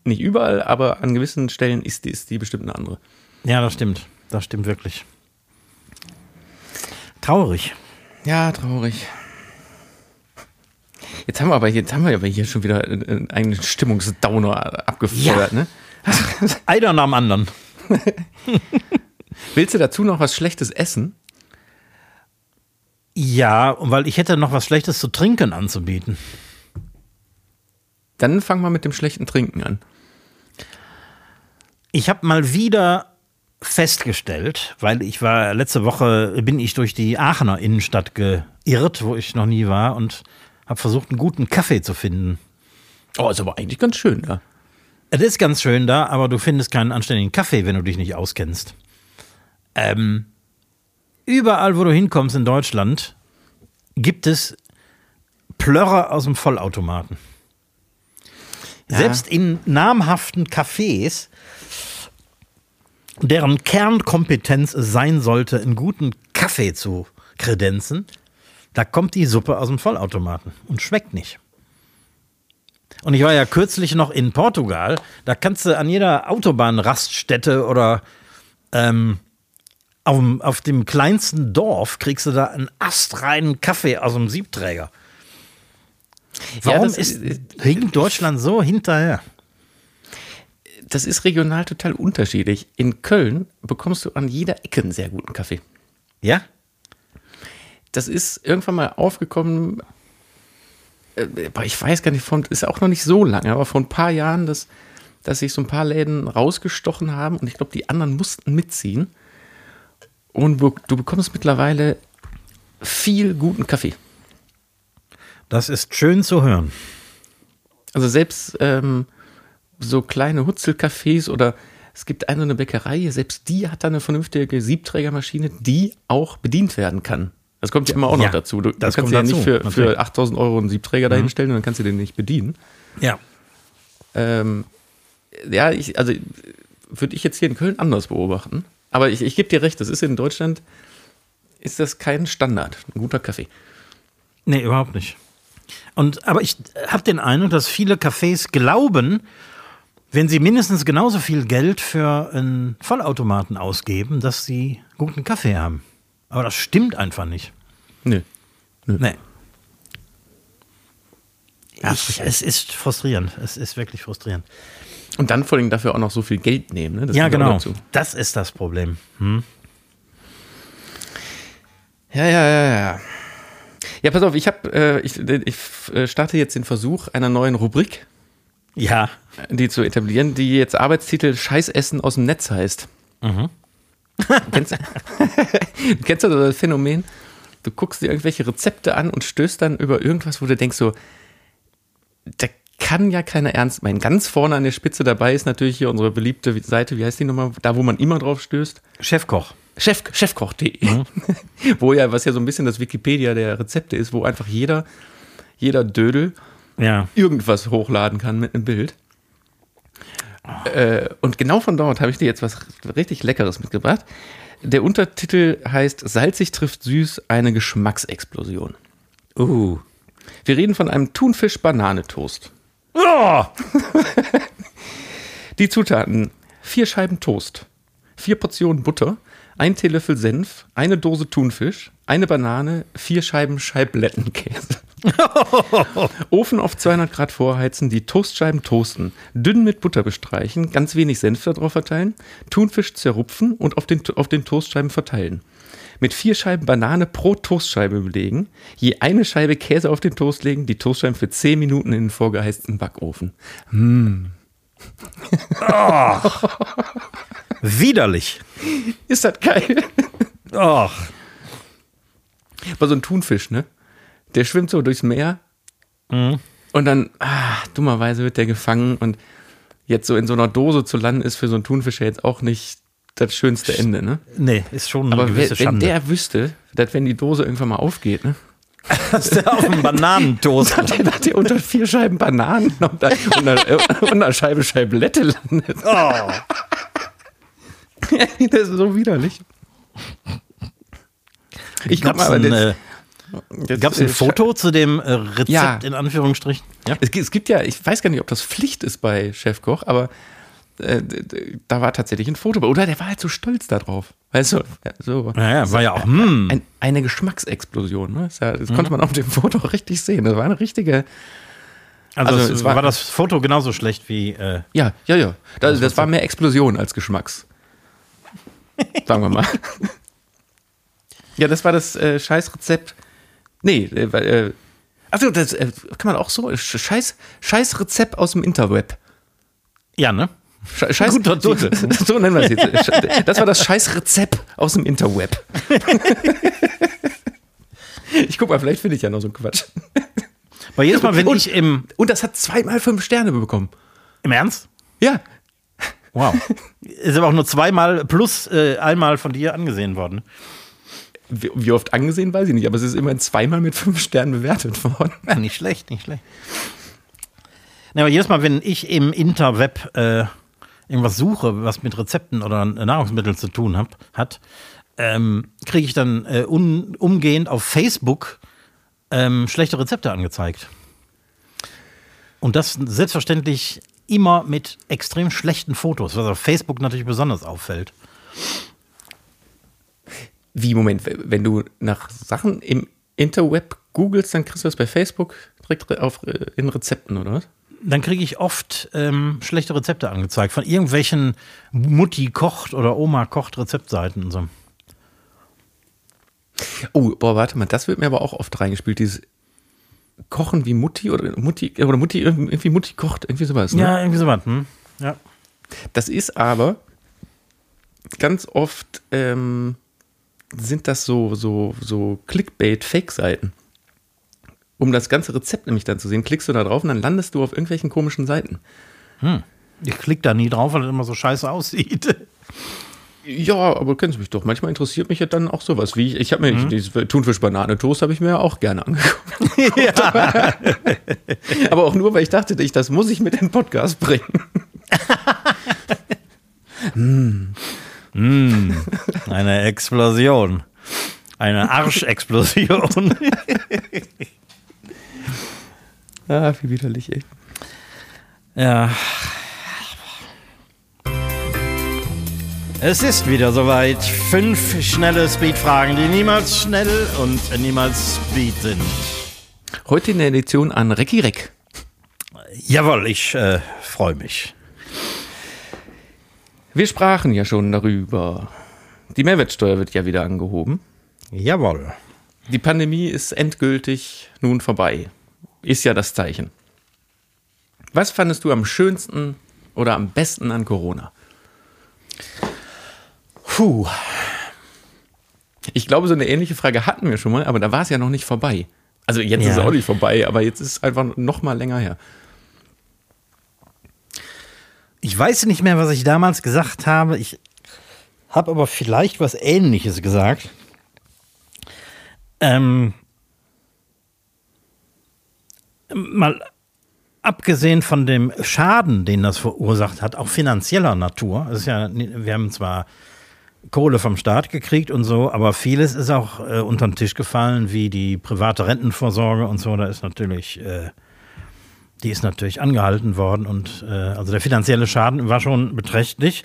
[0.06, 3.00] nicht überall, aber an gewissen Stellen ist die, ist die bestimmt eine andere.
[3.44, 4.08] Ja, das stimmt.
[4.30, 5.06] Das stimmt wirklich.
[7.22, 7.74] Traurig.
[8.26, 9.08] Ja, traurig.
[11.28, 15.60] Jetzt haben wir aber jetzt haben wir aber hier schon wieder einen Stimmungsdowner abgefeuert, Ja.
[15.60, 15.68] ne?
[16.66, 17.48] Einer nach dem anderen.
[19.56, 21.16] Willst du dazu noch was Schlechtes essen?
[23.16, 26.18] Ja, weil ich hätte noch was Schlechtes zu trinken anzubieten.
[28.18, 29.80] Dann fang mal mit dem schlechten Trinken an.
[31.92, 33.14] Ich habe mal wieder
[33.62, 39.36] festgestellt, weil ich war letzte Woche bin ich durch die Aachener Innenstadt geirrt, wo ich
[39.36, 40.24] noch nie war und
[40.66, 42.40] habe versucht, einen guten Kaffee zu finden.
[43.18, 44.42] Oh, ist aber eigentlich ganz schön, ja.
[45.10, 48.16] Es ist ganz schön da, aber du findest keinen anständigen Kaffee, wenn du dich nicht
[48.16, 48.74] auskennst.
[49.76, 50.26] Ähm,
[51.26, 53.16] überall, wo du hinkommst in Deutschland,
[53.96, 54.58] gibt es
[55.60, 57.18] Plörrer aus dem Vollautomaten.
[58.90, 58.98] Ja.
[58.98, 61.28] Selbst in namhaften Cafés,
[63.22, 68.08] deren Kernkompetenz es sein sollte, einen guten Kaffee zu kredenzen,
[68.74, 71.40] da kommt die Suppe aus dem Vollautomaten und schmeckt nicht.
[73.04, 75.00] Und ich war ja kürzlich noch in Portugal.
[75.26, 78.02] Da kannst du an jeder Autobahnraststätte oder
[78.72, 79.20] ähm,
[80.06, 84.92] auf, dem- auf dem kleinsten Dorf kriegst du da einen astreinen Kaffee aus dem Siebträger.
[86.62, 89.22] Warum das ist, ist- hinkt Deutschland so hinterher?
[90.88, 92.68] Das ist regional total unterschiedlich.
[92.76, 95.62] In Köln bekommst du an jeder Ecke einen sehr guten Kaffee.
[96.22, 96.42] Ja?
[97.94, 99.82] Das ist irgendwann mal aufgekommen,
[101.16, 103.80] äh, aber ich weiß gar nicht, von, ist auch noch nicht so lange, aber vor
[103.80, 104.68] ein paar Jahren, dass,
[105.24, 109.08] dass sich so ein paar Läden rausgestochen haben und ich glaube, die anderen mussten mitziehen.
[110.34, 111.98] Und du du bekommst mittlerweile
[112.82, 113.94] viel guten Kaffee.
[115.48, 116.72] Das ist schön zu hören.
[117.94, 119.06] Also selbst ähm,
[119.80, 121.56] so kleine Hutzelcafés oder
[121.94, 126.76] es gibt eine, eine Bäckerei, selbst die hat da eine vernünftige Siebträgermaschine, die auch bedient
[126.78, 127.32] werden kann.
[127.64, 128.60] Das kommt ja immer auch noch Ja, dazu.
[128.60, 129.92] Du, das kannst ja nicht dazu, für, natürlich.
[129.92, 132.56] für 8000 Euro einen Siebträger dahinstellen und dann kannst du den nicht bedienen.
[133.00, 133.20] Ja.
[134.16, 134.66] Ähm,
[135.50, 136.12] ja, ich, also
[136.90, 138.66] würde ich jetzt hier in Köln anders beobachten.
[138.92, 140.62] Aber ich, ich gebe dir recht, das ist in Deutschland,
[141.62, 143.48] ist das kein Standard, ein guter Kaffee.
[144.44, 145.16] Nee, überhaupt nicht.
[145.96, 149.22] Und, aber ich habe den Eindruck, dass viele Cafés glauben,
[150.12, 155.82] wenn sie mindestens genauso viel Geld für einen Vollautomaten ausgeben, dass sie guten Kaffee haben.
[156.34, 157.52] Aber das stimmt einfach nicht.
[158.04, 158.22] Nö.
[158.86, 159.16] Nee.
[161.82, 163.32] Ja, ich, es ist frustrierend.
[163.44, 164.46] Es ist wirklich frustrierend.
[165.18, 166.96] Und dann vor allem dafür auch noch so viel Geld nehmen.
[166.96, 167.06] Ne?
[167.06, 167.54] Das ja, genau.
[167.54, 167.74] dazu.
[167.92, 168.98] Das ist das Problem.
[172.14, 173.00] Ja, ja, ja, ja.
[174.02, 175.56] Ja, pass auf, ich habe, äh, ich, ich
[175.94, 178.06] äh, starte jetzt den Versuch einer neuen Rubrik,
[178.76, 179.10] Ja.
[179.50, 182.88] die zu etablieren, die jetzt Arbeitstitel Scheißessen aus dem Netz heißt.
[184.52, 184.78] Kennst, du-
[186.06, 187.04] kennst du das Phänomen?
[187.64, 190.94] Du guckst dir irgendwelche Rezepte an und stößt dann über irgendwas, wo du denkst so,
[192.38, 192.48] da
[192.80, 194.00] kann ja keiner ernst meinen.
[194.00, 197.24] Ganz vorne an der Spitze dabei ist natürlich hier unsere beliebte Seite, wie heißt die
[197.26, 198.82] nochmal, da wo man immer drauf stößt.
[199.00, 199.54] Chefkoch.
[199.78, 200.78] Chef, Chefkoch.de,
[201.80, 204.86] wo ja, was ja so ein bisschen das Wikipedia der Rezepte ist, wo einfach jeder,
[205.58, 206.34] jeder Dödel
[206.78, 207.08] Ja.
[207.16, 208.94] irgendwas hochladen kann mit einem Bild.
[210.66, 212.58] Äh, und genau von dort habe ich dir jetzt was
[212.96, 214.06] richtig Leckeres mitgebracht.
[214.62, 218.76] Der Untertitel heißt Salzig trifft süß, eine Geschmacksexplosion.
[219.38, 219.80] Uh.
[220.46, 222.52] Wir reden von einem Thunfisch-Banane-Toast.
[222.94, 223.44] Oh!
[225.60, 227.66] Die Zutaten: vier Scheiben Toast,
[228.16, 229.18] vier Portionen Butter,
[229.58, 234.80] ein Teelöffel Senf, eine Dose Thunfisch, eine Banane, vier Scheiben Scheiblettenkäse.
[236.30, 241.44] Ofen auf 200 Grad vorheizen, die Toastscheiben toasten, dünn mit Butter bestreichen, ganz wenig Senf
[241.44, 242.16] darauf verteilen,
[242.50, 245.42] Thunfisch zerrupfen und auf den, auf den Toastscheiben verteilen.
[246.00, 248.48] Mit vier Scheiben Banane pro Toastscheibe belegen,
[248.78, 252.10] je eine Scheibe Käse auf den Toast legen, die Toastscheiben für 10 Minuten in den
[252.10, 253.34] vorgeheizten Backofen.
[257.62, 258.42] Widerlich.
[259.08, 259.84] Ist das geil?
[260.52, 260.92] Och.
[262.80, 263.66] war so ein Thunfisch, ne?
[264.36, 265.40] Der schwimmt so durchs Meer
[266.74, 269.18] und dann, ah, dummerweise wird der gefangen und
[269.86, 272.24] jetzt so in so einer Dose zu landen ist für so einen Thunfisch ja jetzt
[272.24, 272.80] auch nicht
[273.16, 274.20] das schönste Ende, ne?
[274.38, 275.86] Nee, ist schon eine Aber gewisse wenn, wenn Schande.
[275.86, 278.36] der wüsste, dass wenn die Dose irgendwann mal aufgeht, ne?
[279.12, 283.48] Dass der auf dem Bananentoast Dass der, der unter vier Scheiben Bananen und, da, und,
[283.48, 285.78] einer, und einer Scheibe Scheibelette landet.
[285.86, 286.32] Oh.
[288.50, 289.40] das ist so widerlich.
[291.88, 292.76] Ich Gab es aber ein,
[293.68, 295.80] das- gab's ein Foto zu dem äh, Rezept Ja.
[295.84, 296.64] in Anführungsstrichen?
[296.88, 296.96] Ja.
[297.02, 299.84] Es gibt, es gibt ja, ich weiß gar nicht, ob das Pflicht ist bei Chefkoch,
[299.86, 300.10] aber
[300.80, 301.02] äh,
[301.68, 302.60] da war tatsächlich ein Foto.
[302.62, 304.14] Oder der war halt so stolz darauf.
[304.32, 304.64] Weißt du,
[305.00, 305.32] so.
[305.36, 306.48] Naja, war ja auch, hm.
[306.52, 308.12] Ein, eine Geschmacksexplosion.
[308.14, 308.30] Ne?
[308.40, 310.24] Das, konnte man auf dem Foto richtig sehen.
[310.24, 311.06] Das war eine richtige.
[312.16, 314.32] Also, also es es war, war- das Foto genauso schlecht wie.
[314.32, 315.36] Äh, Ja, ja, ja.
[315.60, 317.46] Das, das war mehr Explosion als Geschmacks.
[319.08, 319.46] Sagen wir mal.
[321.38, 322.96] ja, das war das äh, Scheißrezept.
[323.64, 324.52] Nee, äh, weil, äh,
[325.10, 326.50] achso, das äh, kann man auch so.
[326.50, 328.98] Sch- Scheiß, Scheißrezept aus dem Interweb.
[329.98, 330.30] ja, ne?
[330.78, 331.92] Sche- Scheiß, Guter so, Titel.
[332.06, 333.28] so nennen wir es jetzt.
[333.28, 335.44] Das war das Scheißrezept aus dem Interweb.
[338.28, 339.64] Ich guck mal, vielleicht finde ich ja noch so einen Quatsch.
[340.76, 341.86] Weil jedes Mal, wenn Und- ich im.
[341.98, 343.70] Und das hat zweimal fünf Sterne bekommen.
[344.24, 344.68] Im Ernst?
[345.00, 345.20] Ja.
[346.14, 346.36] Wow.
[346.82, 350.22] Ist aber auch nur zweimal plus äh, einmal von dir angesehen worden.
[351.42, 354.84] Wie, oft angesehen, weiß ich nicht, aber es ist immerhin zweimal mit fünf Sternen bewertet
[354.84, 355.14] worden.
[355.28, 356.24] Ja, nicht schlecht, nicht schlecht.
[357.94, 360.26] Ja, aber jedes Mal, wenn ich im Interweb äh,
[360.88, 364.40] irgendwas suche, was mit Rezepten oder Nahrungsmitteln zu tun hab, hat,
[364.98, 368.40] ähm, kriege ich dann äh, un, umgehend auf Facebook
[369.12, 370.70] ähm, schlechte Rezepte angezeigt.
[372.40, 377.94] Und das selbstverständlich immer mit extrem schlechten Fotos, was auf Facebook natürlich besonders auffällt.
[380.54, 385.34] Wie, Moment, wenn du nach Sachen im Interweb googelst, dann kriegst du das bei Facebook
[385.64, 387.48] direkt re- auf, äh, in Rezepten, oder was?
[387.86, 391.36] dann kriege ich oft ähm, schlechte Rezepte angezeigt von irgendwelchen
[391.74, 394.48] Mutti kocht oder Oma kocht Rezeptseiten und so.
[396.94, 399.22] Oh, boah, warte mal, das wird mir aber auch oft reingespielt, dieses
[400.30, 403.74] Kochen wie Mutti oder Mutti, oder Mutti, irgendwie Mutti kocht, irgendwie sowas.
[403.74, 403.82] Ne?
[403.82, 404.46] Ja, irgendwie so was.
[404.46, 404.66] Hm?
[405.00, 405.18] Ja.
[405.92, 406.78] Das ist aber
[408.20, 409.76] ganz oft ähm,
[410.58, 413.54] sind das so, so, so Clickbait-Fake-Seiten.
[414.78, 417.36] Um das ganze Rezept nämlich dann zu sehen, klickst du da drauf und dann landest
[417.36, 418.60] du auf irgendwelchen komischen Seiten.
[419.86, 422.16] Ich klicke da nie drauf, weil das immer so scheiße aussieht.
[423.26, 424.44] Ja, aber kennst du mich doch.
[424.44, 425.96] Manchmal interessiert mich ja dann auch sowas.
[425.96, 428.86] Wie ich, ich habe mir dieses Thunfisch Banane Toast habe ich mir ja auch gerne
[428.86, 429.58] angeguckt.
[431.72, 434.24] aber auch nur, weil ich dachte, ich, das muss ich mit in den Podcast bringen.
[438.14, 440.64] Eine Explosion.
[441.40, 443.16] Eine Arschexplosion.
[446.30, 447.20] Ah, wie widerlich, ey.
[448.56, 448.90] ja.
[452.80, 454.02] Es ist wieder soweit.
[454.02, 458.82] Fünf schnelle Speedfragen, die niemals schnell und niemals Speed sind.
[459.90, 461.52] Heute in der Edition an Recki Reck.
[462.56, 464.56] Jawohl, ich äh, freue mich.
[466.74, 468.48] Wir sprachen ja schon darüber.
[469.16, 470.80] Die Mehrwertsteuer wird ja wieder angehoben.
[471.32, 471.94] Jawohl.
[472.50, 475.10] Die Pandemie ist endgültig nun vorbei.
[475.62, 476.52] Ist ja das Zeichen.
[477.94, 479.36] Was fandest du am schönsten
[479.76, 481.12] oder am besten an Corona?
[483.46, 483.88] Puh.
[485.74, 487.98] Ich glaube, so eine ähnliche Frage hatten wir schon mal, aber da war es ja
[487.98, 488.66] noch nicht vorbei.
[489.06, 489.64] Also jetzt ist es Ja.
[489.64, 491.98] auch nicht vorbei, aber jetzt ist es einfach noch mal länger her.
[495.04, 497.18] Ich weiß nicht mehr, was ich damals gesagt habe.
[497.18, 497.38] Ich
[498.30, 500.50] habe aber vielleicht was Ähnliches gesagt.
[502.40, 502.94] Ähm,
[505.94, 506.42] mal
[507.22, 511.48] abgesehen von dem Schaden, den das verursacht hat, auch finanzieller Natur.
[511.52, 512.86] Es ist ja, wir haben zwar
[513.72, 517.74] Kohle vom Staat gekriegt und so, aber vieles ist auch äh, unter den Tisch gefallen,
[517.74, 519.76] wie die private Rentenvorsorge und so.
[519.76, 520.92] Da ist natürlich äh,
[522.04, 526.44] die ist natürlich angehalten worden und äh, also der finanzielle Schaden war schon beträchtlich.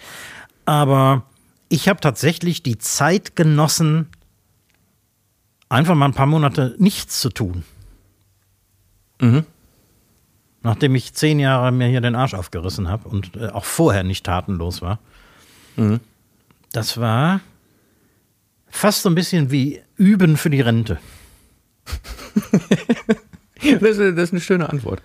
[0.65, 1.25] Aber
[1.69, 4.09] ich habe tatsächlich die Zeit genossen,
[5.69, 7.65] einfach mal ein paar Monate nichts zu tun.
[10.63, 14.25] Nachdem ich zehn Jahre mir hier den Arsch aufgerissen habe und äh, auch vorher nicht
[14.25, 14.99] tatenlos war.
[16.73, 17.41] Das war
[18.69, 20.99] fast so ein bisschen wie Üben für die Rente.
[23.61, 25.03] Das ist, das ist eine schöne Antwort.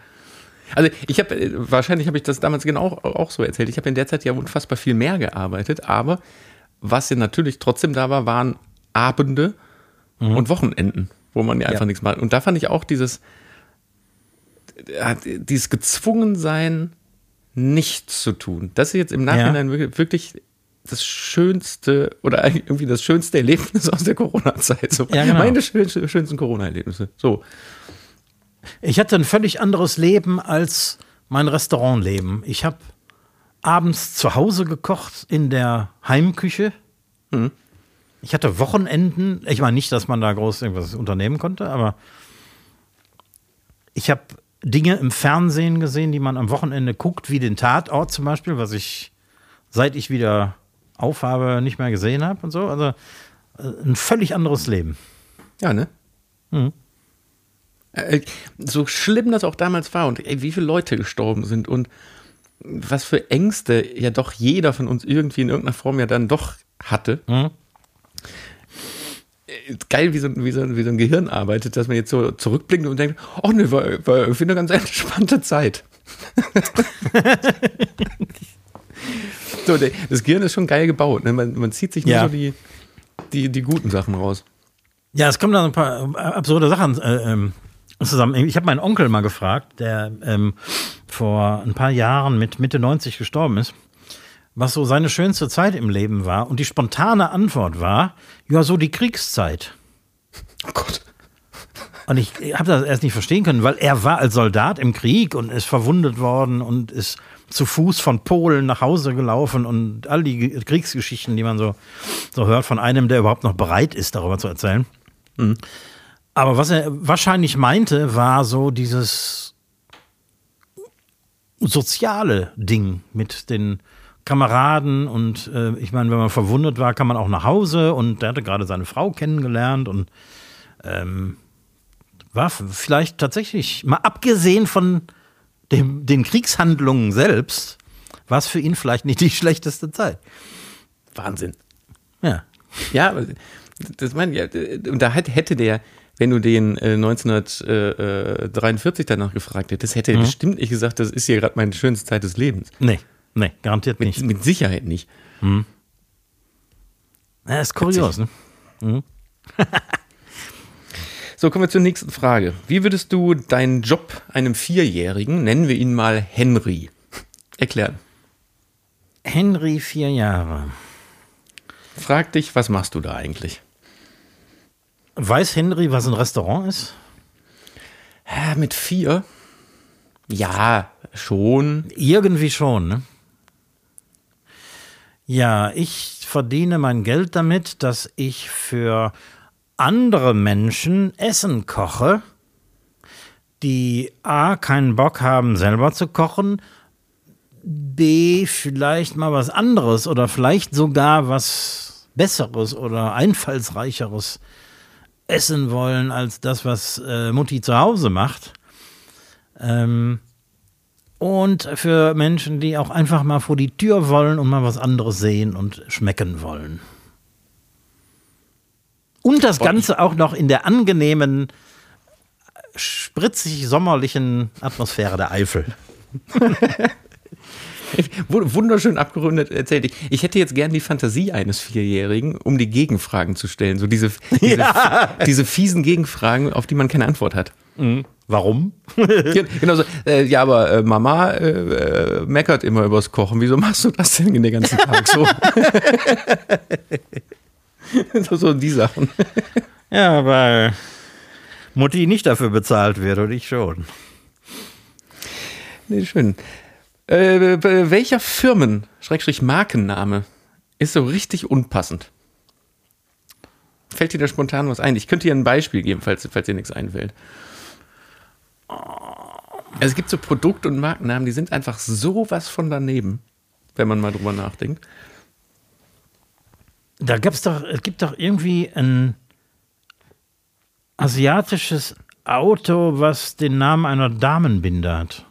[0.75, 3.69] Also ich habe, äh, wahrscheinlich habe ich das damals genau auch so erzählt.
[3.69, 6.19] Ich habe in der Zeit ja unfassbar viel mehr gearbeitet, aber
[6.81, 8.55] was ja natürlich trotzdem da war, waren
[8.93, 9.53] Abende
[10.19, 11.85] und Wochenenden, wo man ja einfach Ja.
[11.87, 12.17] nichts macht.
[12.19, 13.19] Und da fand ich auch dieses,
[14.87, 16.93] äh, dieses Gezwungensein,
[17.55, 18.71] nichts zu tun.
[18.73, 20.41] Das ist jetzt im Nachhinein wirklich- wirklich
[20.89, 24.91] das schönste oder eigentlich irgendwie das schönste Erlebnis aus der Corona-Zeit.
[24.91, 25.37] So, Ja, genau.
[25.39, 27.09] Meine schönste, schönsten Corona-Erlebnisse.
[27.17, 27.43] So.
[28.81, 30.97] Ich hatte ein völlig anderes Leben als
[31.29, 32.43] mein Restaurantleben.
[32.45, 32.77] Ich habe
[33.61, 36.73] abends zu Hause gekocht in der Heimküche.
[38.21, 39.41] Ich hatte Wochenenden.
[39.47, 41.95] Ich meine nicht, dass man da groß irgendwas unternehmen konnte, aber
[43.93, 44.21] ich habe
[44.63, 48.71] Dinge im Fernsehen gesehen, die man am Wochenende guckt, wie den Tatort zum Beispiel, was
[48.71, 49.11] ich
[49.69, 50.55] seit ich wieder
[50.97, 52.67] aufhabe nicht mehr gesehen habe und so.
[52.67, 52.93] Also
[53.57, 54.97] äh, ein völlig anderes Leben.
[55.59, 55.87] Ja, ne?
[56.51, 56.71] Mhm.
[57.93, 58.21] Äh,
[58.57, 61.87] so schlimm das auch damals war und ey, wie viele Leute gestorben sind und
[62.59, 66.53] was für Ängste ja doch jeder von uns irgendwie in irgendeiner Form ja dann doch
[66.83, 67.19] hatte.
[67.27, 67.49] Mhm.
[69.47, 72.09] Äh, Geil, wie so, ein- wie, so, wie so ein Gehirn arbeitet, dass man jetzt
[72.09, 75.83] so zurückblickt und denkt, oh ne, war, war irgendwie eine ganz entspannte Zeit.
[79.65, 79.77] so,
[80.09, 81.23] das Gehirn ist schon geil gebaut.
[81.23, 81.33] Ne?
[81.33, 82.23] Man, man zieht sich nur Ja.
[82.23, 82.53] so die,
[83.33, 84.43] die, die guten Sachen raus.
[85.13, 87.53] Ja, es kommen da ein paar absurde Sachen äh, ähm,
[88.01, 88.35] zusammen.
[88.35, 90.53] Ich habe meinen Onkel mal gefragt, der ähm,
[91.07, 93.73] vor ein paar Jahren mit Mitte 90 gestorben ist,
[94.55, 96.49] was so seine schönste Zeit im Leben war.
[96.49, 98.15] Und die spontane Antwort war,
[98.49, 99.73] ja, so die Kriegszeit.
[100.67, 101.01] Oh Gott.
[102.05, 105.35] Und ich habe das erst nicht verstehen können, weil er war als Soldat im Krieg
[105.35, 107.17] und ist verwundet worden und ist
[107.49, 111.75] zu Fuß von Polen nach Hause gelaufen und all die Ge- Kriegsgeschichten, die man so,
[112.33, 114.85] so hört von einem, der überhaupt noch bereit ist, darüber zu erzählen.
[116.33, 119.53] Aber was er wahrscheinlich meinte, war so dieses
[121.59, 123.79] soziale Ding mit den
[124.25, 128.21] Kameraden und äh, ich meine, wenn man verwundet war, kann man auch nach Hause und
[128.21, 130.09] der hatte gerade seine Frau kennengelernt und
[130.83, 131.37] ähm,
[132.31, 135.01] war vielleicht tatsächlich, mal abgesehen von
[135.71, 137.77] dem, den Kriegshandlungen selbst,
[138.27, 140.17] war es für ihn vielleicht nicht die schlechteste Zeit.
[141.15, 141.53] Wahnsinn.
[142.21, 142.43] Ja.
[142.91, 143.13] Ja,
[143.97, 145.81] das meine ich, und da hätte der,
[146.23, 151.25] wenn du den äh, 1943 danach gefragt hättest, hätte er bestimmt nicht gesagt, das ist
[151.25, 152.69] hier gerade meine schönste Zeit des Lebens.
[152.79, 153.01] Nee,
[153.35, 154.23] nee, garantiert Mit, nicht.
[154.23, 155.09] mit Sicherheit nicht.
[157.45, 158.29] Ja, ist kurios, ne?
[161.35, 162.53] So, kommen wir zur nächsten Frage.
[162.69, 166.89] Wie würdest du deinen Job einem Vierjährigen, nennen wir ihn mal Henry,
[167.57, 167.99] erklären?
[169.25, 170.71] Henry, vier Jahre.
[171.97, 173.61] Frag dich, was machst du da eigentlich?
[175.15, 176.95] Weiß Henry, was ein Restaurant ist?
[178.23, 179.23] Hä, mit vier?
[180.27, 181.85] Ja, schon.
[181.95, 183.01] Irgendwie schon, ne?
[185.25, 189.13] Ja, ich verdiene mein Geld damit, dass ich für
[189.77, 192.21] andere Menschen Essen koche,
[193.61, 196.61] die A, keinen Bock haben, selber zu kochen,
[197.61, 204.39] B, vielleicht mal was anderes oder vielleicht sogar was Besseres oder Einfallsreicheres
[205.33, 208.53] essen wollen als das, was äh, Mutti zu Hause macht.
[209.59, 210.19] Ähm,
[211.17, 215.19] und für Menschen, die auch einfach mal vor die Tür wollen und mal was anderes
[215.19, 216.79] sehen und schmecken wollen.
[219.21, 221.47] Und das Ganze auch noch in der angenehmen,
[222.75, 225.65] spritzig sommerlichen Atmosphäre der Eifel.
[228.29, 229.85] Wu- Wunderschön abgerundet erzählt.
[229.85, 233.77] Ich, ich hätte jetzt gern die Fantasie eines Vierjährigen, um die Gegenfragen zu stellen.
[233.77, 234.65] So diese, diese,
[235.25, 237.51] diese fiesen Gegenfragen, auf die man keine Antwort hat.
[238.27, 238.71] Warum?
[238.95, 243.41] Gen- Genau so, äh, ja, aber äh, Mama äh, äh, meckert immer übers Kochen.
[243.41, 245.25] Wieso machst du das denn den ganzen Tag so?
[248.21, 249.09] so, so die Sachen.
[249.91, 250.73] Ja, weil
[251.75, 253.85] Mutti nicht dafür bezahlt wird und ich schon.
[255.87, 256.35] Nee, schön.
[257.07, 260.23] Äh, welcher Firmen, Schrägstrich Markenname,
[260.79, 262.11] ist so richtig unpassend?
[263.93, 264.95] Fällt dir da spontan was ein?
[264.95, 267.13] Ich könnte dir ein Beispiel geben, falls, falls dir nichts einfällt.
[268.67, 273.19] Also es gibt so Produkt- und Markennamen, die sind einfach sowas von daneben,
[273.75, 274.87] wenn man mal drüber nachdenkt.
[276.99, 279.15] Da gab's doch, es gibt doch irgendwie ein
[280.97, 285.25] asiatisches Auto, was den Namen einer Damenbinde hat.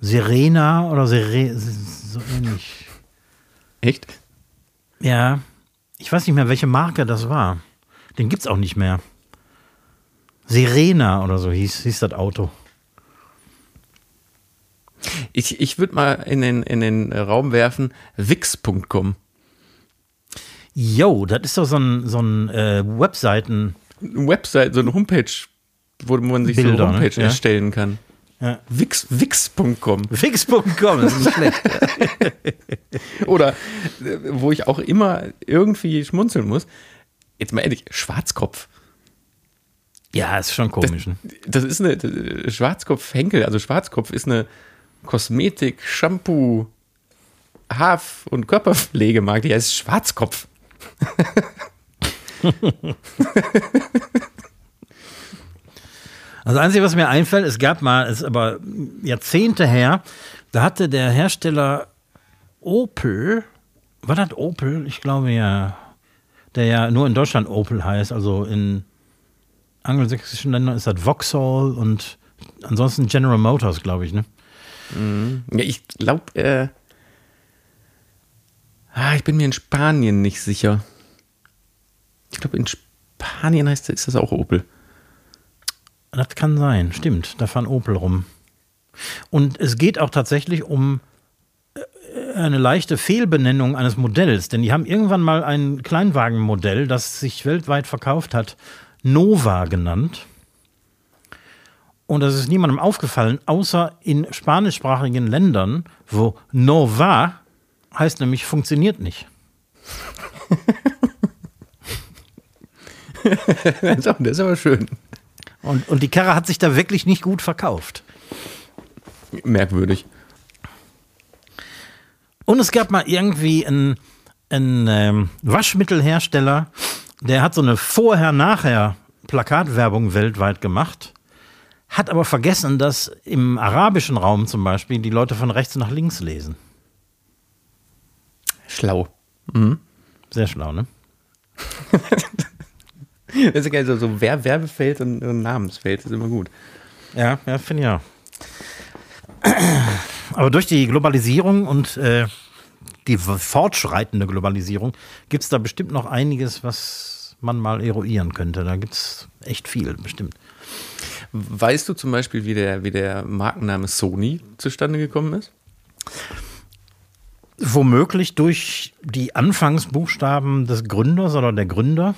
[0.00, 2.86] Serena oder Sere, so ähnlich.
[3.80, 4.06] Echt?
[5.00, 5.40] Ja,
[5.98, 7.58] ich weiß nicht mehr, welche Marke das war.
[8.18, 9.00] Den gibt's auch nicht mehr.
[10.46, 12.50] Serena oder so hieß, hieß das Auto.
[15.32, 19.14] Ich, ich würde mal in den, in den Raum werfen, wix.com.
[20.74, 23.74] Yo, das ist doch so ein, so ein äh, Webseiten.
[24.02, 25.24] Eine Website, so eine Homepage,
[26.04, 26.98] wo man sich so Bilder, eine ne?
[27.04, 27.26] Homepage Ja.
[27.28, 27.98] erstellen kann.
[28.40, 28.60] Ja.
[28.68, 30.02] Wix, Wix.com.
[30.10, 31.62] Wix.com, das ist nicht schlecht.
[33.26, 33.50] Oder,
[34.00, 36.66] äh, wo ich auch immer irgendwie schmunzeln muss,
[37.38, 38.68] jetzt mal ehrlich, Schwarzkopf.
[40.14, 41.06] Ja, ist schon komisch.
[41.06, 41.16] Ne?
[41.46, 44.46] Das, ist eine Schwarzkopf-Henkel, also Schwarzkopf ist eine
[45.04, 46.66] Kosmetik, Shampoo,
[47.70, 50.46] Haaf- und Körperpflegemarke, die heißt Schwarzkopf.
[56.46, 58.60] Also das Einzige, was mir einfällt, es gab mal, es ist aber
[59.02, 60.04] Jahrzehnte her,
[60.52, 61.88] da hatte der Hersteller
[62.60, 63.42] Opel,
[64.02, 64.86] war das Opel?
[64.86, 65.76] Ich glaube ja,
[66.54, 68.84] der ja nur in Deutschland Opel heißt, also in
[69.82, 72.16] angelsächsischen Ländern ist das Vauxhall und
[72.62, 74.24] ansonsten General Motors, glaube ich, ne?
[74.94, 75.42] Mhm.
[75.50, 76.68] Ja, ich glaube, äh,
[78.94, 80.84] ah, ich bin mir in Spanien nicht sicher.
[82.30, 84.64] Ich glaube, in Spanien heißt ist das auch Opel.
[86.10, 87.40] Das kann sein, stimmt.
[87.40, 88.24] Da fahren Opel rum.
[89.30, 91.00] Und es geht auch tatsächlich um
[91.74, 97.44] äh, eine leichte Fehlbenennung eines Modells, denn die haben irgendwann mal ein Kleinwagenmodell, das sich
[97.44, 98.56] weltweit verkauft hat,
[99.02, 100.26] Nova genannt.
[102.06, 107.40] Und das ist niemandem aufgefallen, außer in spanischsprachigen Ländern, wo Nova
[107.98, 109.26] heißt nämlich funktioniert nicht.
[113.82, 114.86] das ist aber schön.
[115.66, 118.04] Und, und die Karre hat sich da wirklich nicht gut verkauft.
[119.42, 120.06] Merkwürdig.
[122.44, 123.96] Und es gab mal irgendwie einen,
[124.48, 126.70] einen ähm, Waschmittelhersteller,
[127.20, 131.14] der hat so eine Vorher-Nachher-Plakatwerbung weltweit gemacht,
[131.88, 136.20] hat aber vergessen, dass im arabischen Raum zum Beispiel die Leute von rechts nach links
[136.20, 136.54] lesen.
[138.68, 139.08] Schlau.
[139.52, 139.80] Mhm.
[140.30, 140.86] Sehr schlau, ne?
[143.52, 146.48] Das ist geil, so, so Werbefeld und, und Namensfeld ist immer gut.
[147.14, 148.00] Ja, ja, finde ich auch.
[150.34, 152.26] Aber durch die Globalisierung und äh,
[153.06, 154.92] die fortschreitende Globalisierung
[155.28, 158.64] gibt es da bestimmt noch einiges, was man mal eruieren könnte.
[158.64, 160.34] Da gibt es echt viel, bestimmt.
[161.32, 165.52] Weißt du zum Beispiel, wie der, wie der Markenname Sony zustande gekommen ist?
[167.58, 172.14] Womöglich durch die Anfangsbuchstaben des Gründers oder der Gründer?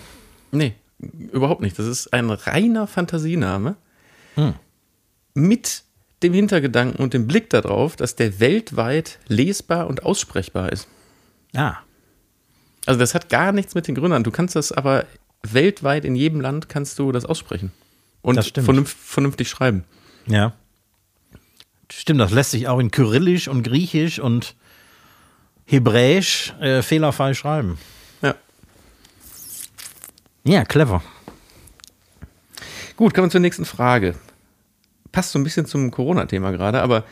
[0.50, 1.78] Nee, überhaupt nicht.
[1.78, 3.76] Das ist ein reiner Fantasiename
[4.34, 4.54] hm.
[5.34, 5.84] mit
[6.22, 10.88] dem Hintergedanken und dem Blick darauf, dass der weltweit lesbar und aussprechbar ist.
[11.54, 11.76] Ah.
[12.86, 14.24] Also das hat gar nichts mit den Gründern.
[14.24, 15.06] Du kannst das aber
[15.42, 17.70] weltweit in jedem Land kannst du das aussprechen
[18.22, 19.84] und das vernünftig, vernünftig schreiben.
[20.26, 20.52] Ja.
[21.90, 24.56] Stimmt, das lässt sich auch in Kyrillisch und Griechisch und
[25.64, 27.78] Hebräisch äh, fehlerfrei schreiben.
[30.48, 31.02] Ja, clever.
[32.96, 34.14] Gut, kommen wir zur nächsten Frage.
[35.12, 37.04] Passt so ein bisschen zum Corona-Thema gerade, aber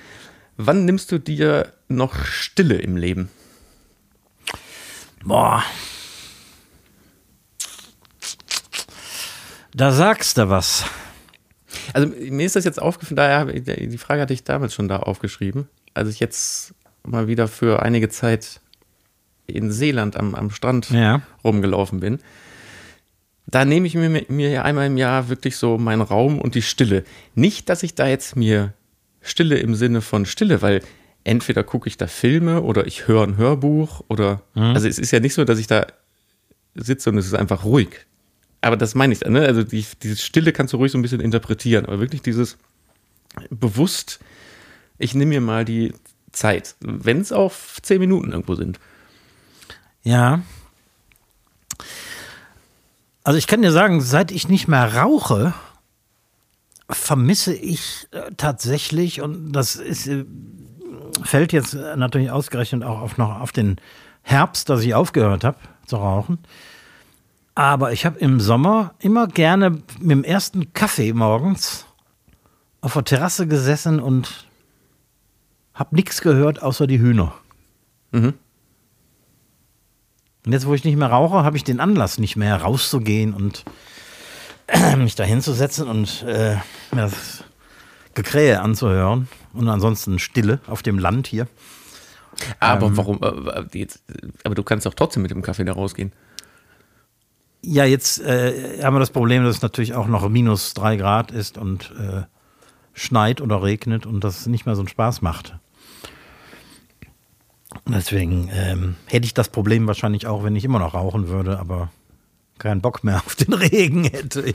[0.56, 3.28] wann nimmst du dir noch Stille im Leben?
[5.22, 5.62] Boah.
[9.74, 10.86] Da sagst du was.
[11.92, 15.68] Also mir ist das jetzt aufgefallen, daher die Frage hatte ich damals schon da aufgeschrieben,
[15.92, 16.74] als ich jetzt
[17.04, 18.62] mal wieder für einige Zeit
[19.46, 21.20] in Seeland am, am Strand ja.
[21.44, 22.20] rumgelaufen bin
[23.46, 26.62] da nehme ich mir, mir ja einmal im Jahr wirklich so meinen Raum und die
[26.62, 27.04] Stille.
[27.34, 28.74] Nicht, dass ich da jetzt mir
[29.20, 30.82] Stille im Sinne von Stille, weil
[31.24, 34.74] entweder gucke ich da Filme oder ich höre ein Hörbuch oder, mhm.
[34.74, 35.86] also es ist ja nicht so, dass ich da
[36.74, 38.06] sitze und es ist einfach ruhig.
[38.60, 39.42] Aber das meine ich, ne?
[39.42, 42.56] also die, diese Stille kannst du ruhig so ein bisschen interpretieren, aber wirklich dieses
[43.50, 44.18] bewusst,
[44.98, 45.92] ich nehme mir mal die
[46.32, 48.80] Zeit, wenn es auch zehn Minuten irgendwo sind.
[50.02, 50.42] Ja,
[53.26, 55.52] also ich kann dir sagen, seit ich nicht mehr rauche,
[56.88, 60.24] vermisse ich äh, tatsächlich, und das ist, äh,
[61.24, 63.78] fällt jetzt natürlich ausgerechnet auch auf, noch auf den
[64.22, 66.38] Herbst, dass ich aufgehört habe zu rauchen.
[67.56, 71.84] Aber ich habe im Sommer immer gerne mit dem ersten Kaffee morgens
[72.80, 74.46] auf der Terrasse gesessen und
[75.74, 77.34] habe nichts gehört außer die Hühner.
[78.12, 78.34] Mhm.
[80.46, 83.64] Und jetzt, wo ich nicht mehr rauche, habe ich den Anlass nicht mehr rauszugehen und
[84.68, 86.54] äh, mich da hinzusetzen und äh,
[86.92, 87.44] mir das
[88.14, 89.28] Gekrähe anzuhören.
[89.52, 91.48] Und ansonsten Stille auf dem Land hier.
[92.60, 93.20] Aber ähm, warum?
[93.22, 94.02] Äh, jetzt,
[94.44, 96.12] aber du kannst doch trotzdem mit dem Kaffee da rausgehen.
[97.62, 101.32] Ja, jetzt äh, haben wir das Problem, dass es natürlich auch noch minus drei Grad
[101.32, 102.22] ist und äh,
[102.92, 105.58] schneit oder regnet und das nicht mehr so einen Spaß macht.
[107.88, 111.90] Deswegen ähm, hätte ich das Problem wahrscheinlich auch, wenn ich immer noch rauchen würde, aber
[112.58, 114.52] keinen Bock mehr auf den Regen hätte.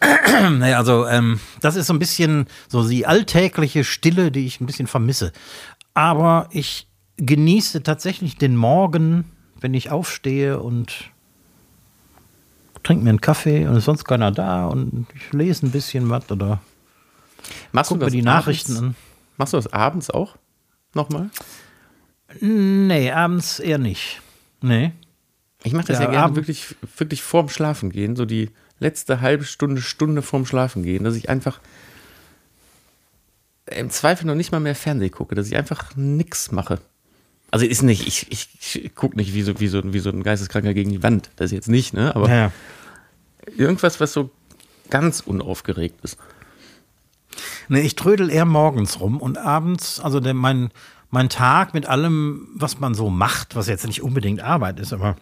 [0.50, 4.66] naja, also ähm, das ist so ein bisschen so die alltägliche Stille, die ich ein
[4.66, 5.32] bisschen vermisse.
[5.92, 6.88] Aber ich
[7.18, 9.24] genieße tatsächlich den Morgen,
[9.60, 11.10] wenn ich aufstehe und
[12.82, 16.30] trinke mir einen Kaffee und ist sonst keiner da und ich lese ein bisschen was
[16.30, 16.60] oder
[17.72, 18.88] Machst du gucke mir die Nachrichten abends?
[18.88, 18.96] an.
[19.36, 20.36] Machst du das abends auch?
[20.94, 21.30] Nochmal?
[22.40, 24.20] Nee, abends eher nicht.
[24.60, 24.92] Nee.
[25.62, 29.44] Ich mache das Ja, ja, gerne wirklich, wirklich vorm Schlafen gehen, so die letzte halbe
[29.44, 31.60] Stunde, Stunde vorm Schlafen gehen, dass ich einfach
[33.66, 36.80] im Zweifel noch nicht mal mehr Fernsehen gucke, dass ich einfach nix mache.
[37.50, 40.22] Also ist nicht, ich, ich, ich gucke nicht wie so, wie, so, wie so ein
[40.22, 42.14] Geisteskranker gegen die Wand, das jetzt nicht, ne?
[42.14, 42.52] Aber Ja.
[43.56, 44.30] irgendwas, was so
[44.90, 46.18] ganz unaufgeregt ist.
[47.68, 50.70] Nee, ich trödel eher morgens rum und abends, also der, mein,
[51.10, 55.16] mein Tag mit allem, was man so macht, was jetzt nicht unbedingt Arbeit ist, aber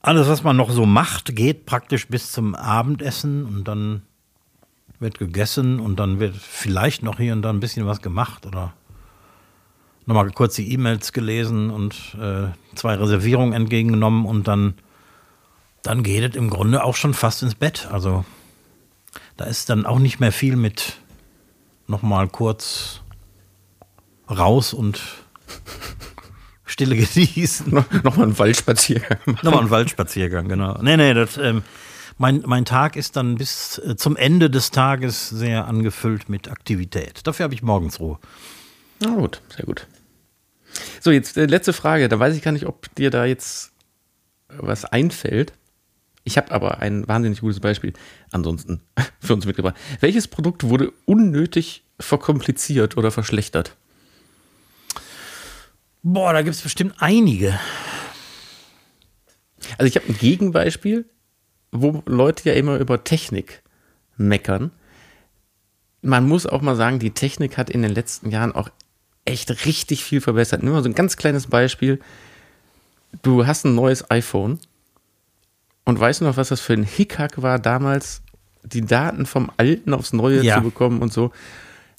[0.00, 4.02] alles, was man noch so macht, geht praktisch bis zum Abendessen und dann
[5.00, 8.72] wird gegessen und dann wird vielleicht noch hier und da ein bisschen was gemacht oder
[10.06, 14.74] nochmal kurz die E-Mails gelesen und äh, zwei Reservierungen entgegengenommen und dann,
[15.82, 17.88] dann geht es im Grunde auch schon fast ins Bett.
[17.92, 18.24] Also
[19.36, 20.98] da ist dann auch nicht mehr viel mit
[21.86, 23.00] nochmal kurz
[24.30, 25.00] raus und
[26.64, 27.72] Stille genießen.
[27.72, 29.18] No, Nochmal ein Waldspaziergang.
[29.42, 30.78] Nochmal ein Waldspaziergang, genau.
[30.82, 31.62] Nee, nee, das, ähm,
[32.18, 37.26] mein, mein Tag ist dann bis äh, zum Ende des Tages sehr angefüllt mit Aktivität.
[37.26, 38.18] Dafür habe ich morgens Ruhe.
[39.00, 39.86] Na gut, sehr gut.
[41.00, 42.08] So, jetzt äh, letzte Frage.
[42.08, 43.72] Da weiß ich gar nicht, ob dir da jetzt
[44.48, 45.52] was einfällt.
[46.28, 47.94] Ich habe aber ein wahnsinnig gutes Beispiel
[48.30, 48.82] ansonsten
[49.18, 49.76] für uns mitgebracht.
[50.00, 53.74] Welches Produkt wurde unnötig verkompliziert oder verschlechtert?
[56.02, 57.58] Boah, da gibt es bestimmt einige.
[59.78, 61.08] Also ich habe ein Gegenbeispiel,
[61.72, 63.62] wo Leute ja immer über Technik
[64.18, 64.70] meckern.
[66.02, 68.68] Man muss auch mal sagen, die Technik hat in den letzten Jahren auch
[69.24, 70.62] echt richtig viel verbessert.
[70.62, 72.00] Nur mal so ein ganz kleines Beispiel.
[73.22, 74.58] Du hast ein neues iPhone
[75.88, 78.20] und weißt du noch, was das für ein Hickhack war damals,
[78.62, 80.56] die Daten vom alten aufs neue Ja.
[80.56, 81.32] zu bekommen und so.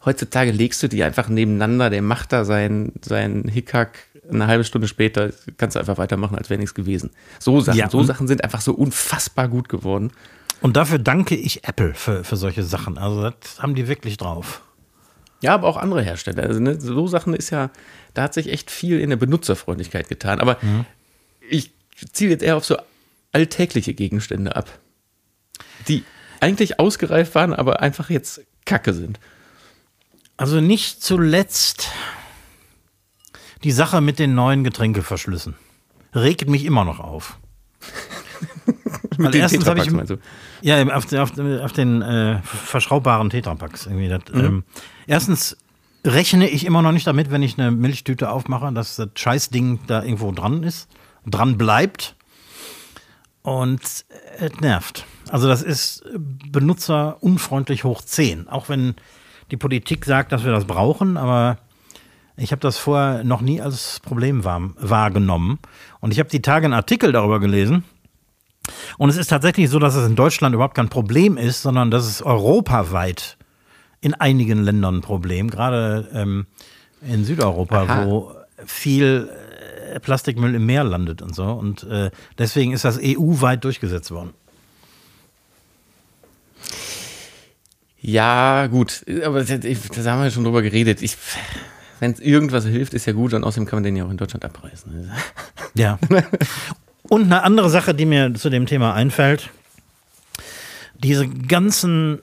[0.05, 3.97] Heutzutage legst du die einfach nebeneinander, der macht da seinen, seinen Hickhack
[4.31, 7.09] eine halbe Stunde später, kannst du einfach weitermachen, als wäre nichts gewesen.
[7.39, 10.11] So Sachen, Ja, so Sachen sind einfach so unfassbar gut geworden.
[10.61, 12.99] Und dafür danke ich Apple für, für solche Sachen.
[12.99, 14.61] Also das haben die wirklich drauf.
[15.41, 16.43] Ja, aber auch andere Hersteller.
[16.43, 17.71] Also ne, so Sachen ist ja,
[18.13, 20.39] da hat sich echt viel in der Benutzerfreundlichkeit getan.
[20.41, 20.57] Aber
[21.49, 21.71] ich
[22.13, 22.77] ziele jetzt eher auf so
[23.31, 24.79] alltägliche Gegenstände ab,
[25.87, 26.03] die
[26.39, 29.19] eigentlich ausgereift waren, aber einfach jetzt Kacke sind.
[30.37, 31.89] Also nicht zuletzt
[33.63, 35.55] die Sache mit den neuen Getränkeverschlüssen.
[36.15, 37.37] Regt mich immer noch auf.
[39.17, 40.17] Weil den erstens habe ich, meinst du?
[40.61, 43.85] ja, auf, den- auf, auf den äh, verschraubbaren Tetrapacks.
[43.85, 44.63] Irgendwie das, ähm,
[45.07, 45.57] erstens
[46.05, 50.03] rechne ich immer noch nicht damit, wenn ich eine Milchtüte aufmache, dass das Scheißding da
[50.03, 50.87] irgendwo dran ist,
[51.25, 52.15] dran bleibt.
[53.41, 54.05] Und es
[54.59, 55.05] nervt.
[55.29, 58.47] Also das ist benutzerunfreundlich hoch 10.
[58.47, 58.95] Auch wenn
[59.51, 61.57] die Politik sagt, dass wir das brauchen, aber
[62.37, 65.59] ich habe das vorher noch nie als Problem wahr, wahrgenommen.
[65.99, 67.83] Und ich habe die Tage einen Artikel darüber gelesen.
[68.97, 72.05] Und es ist tatsächlich so, dass es in Deutschland überhaupt kein Problem ist, sondern dass
[72.05, 73.37] es europaweit
[74.01, 76.45] in einigen Ländern ein Problem, gerade ähm,
[77.01, 78.05] in Südeuropa, Aha.
[78.05, 78.31] wo
[78.65, 79.29] viel
[80.01, 81.45] Plastikmüll im Meer landet und so.
[81.45, 84.33] Und äh, deswegen ist das EU-weit durchgesetzt worden.
[88.01, 91.01] Ja, gut, aber das, das haben wir ja schon drüber geredet.
[91.01, 91.17] Ich,
[91.99, 94.17] wenn es irgendwas hilft, ist ja gut, und außerdem kann man den ja auch in
[94.17, 95.11] Deutschland abreißen.
[95.75, 95.99] Ja.
[97.03, 99.49] Und eine andere Sache, die mir zu dem Thema einfällt,
[100.97, 102.19] diese ganzen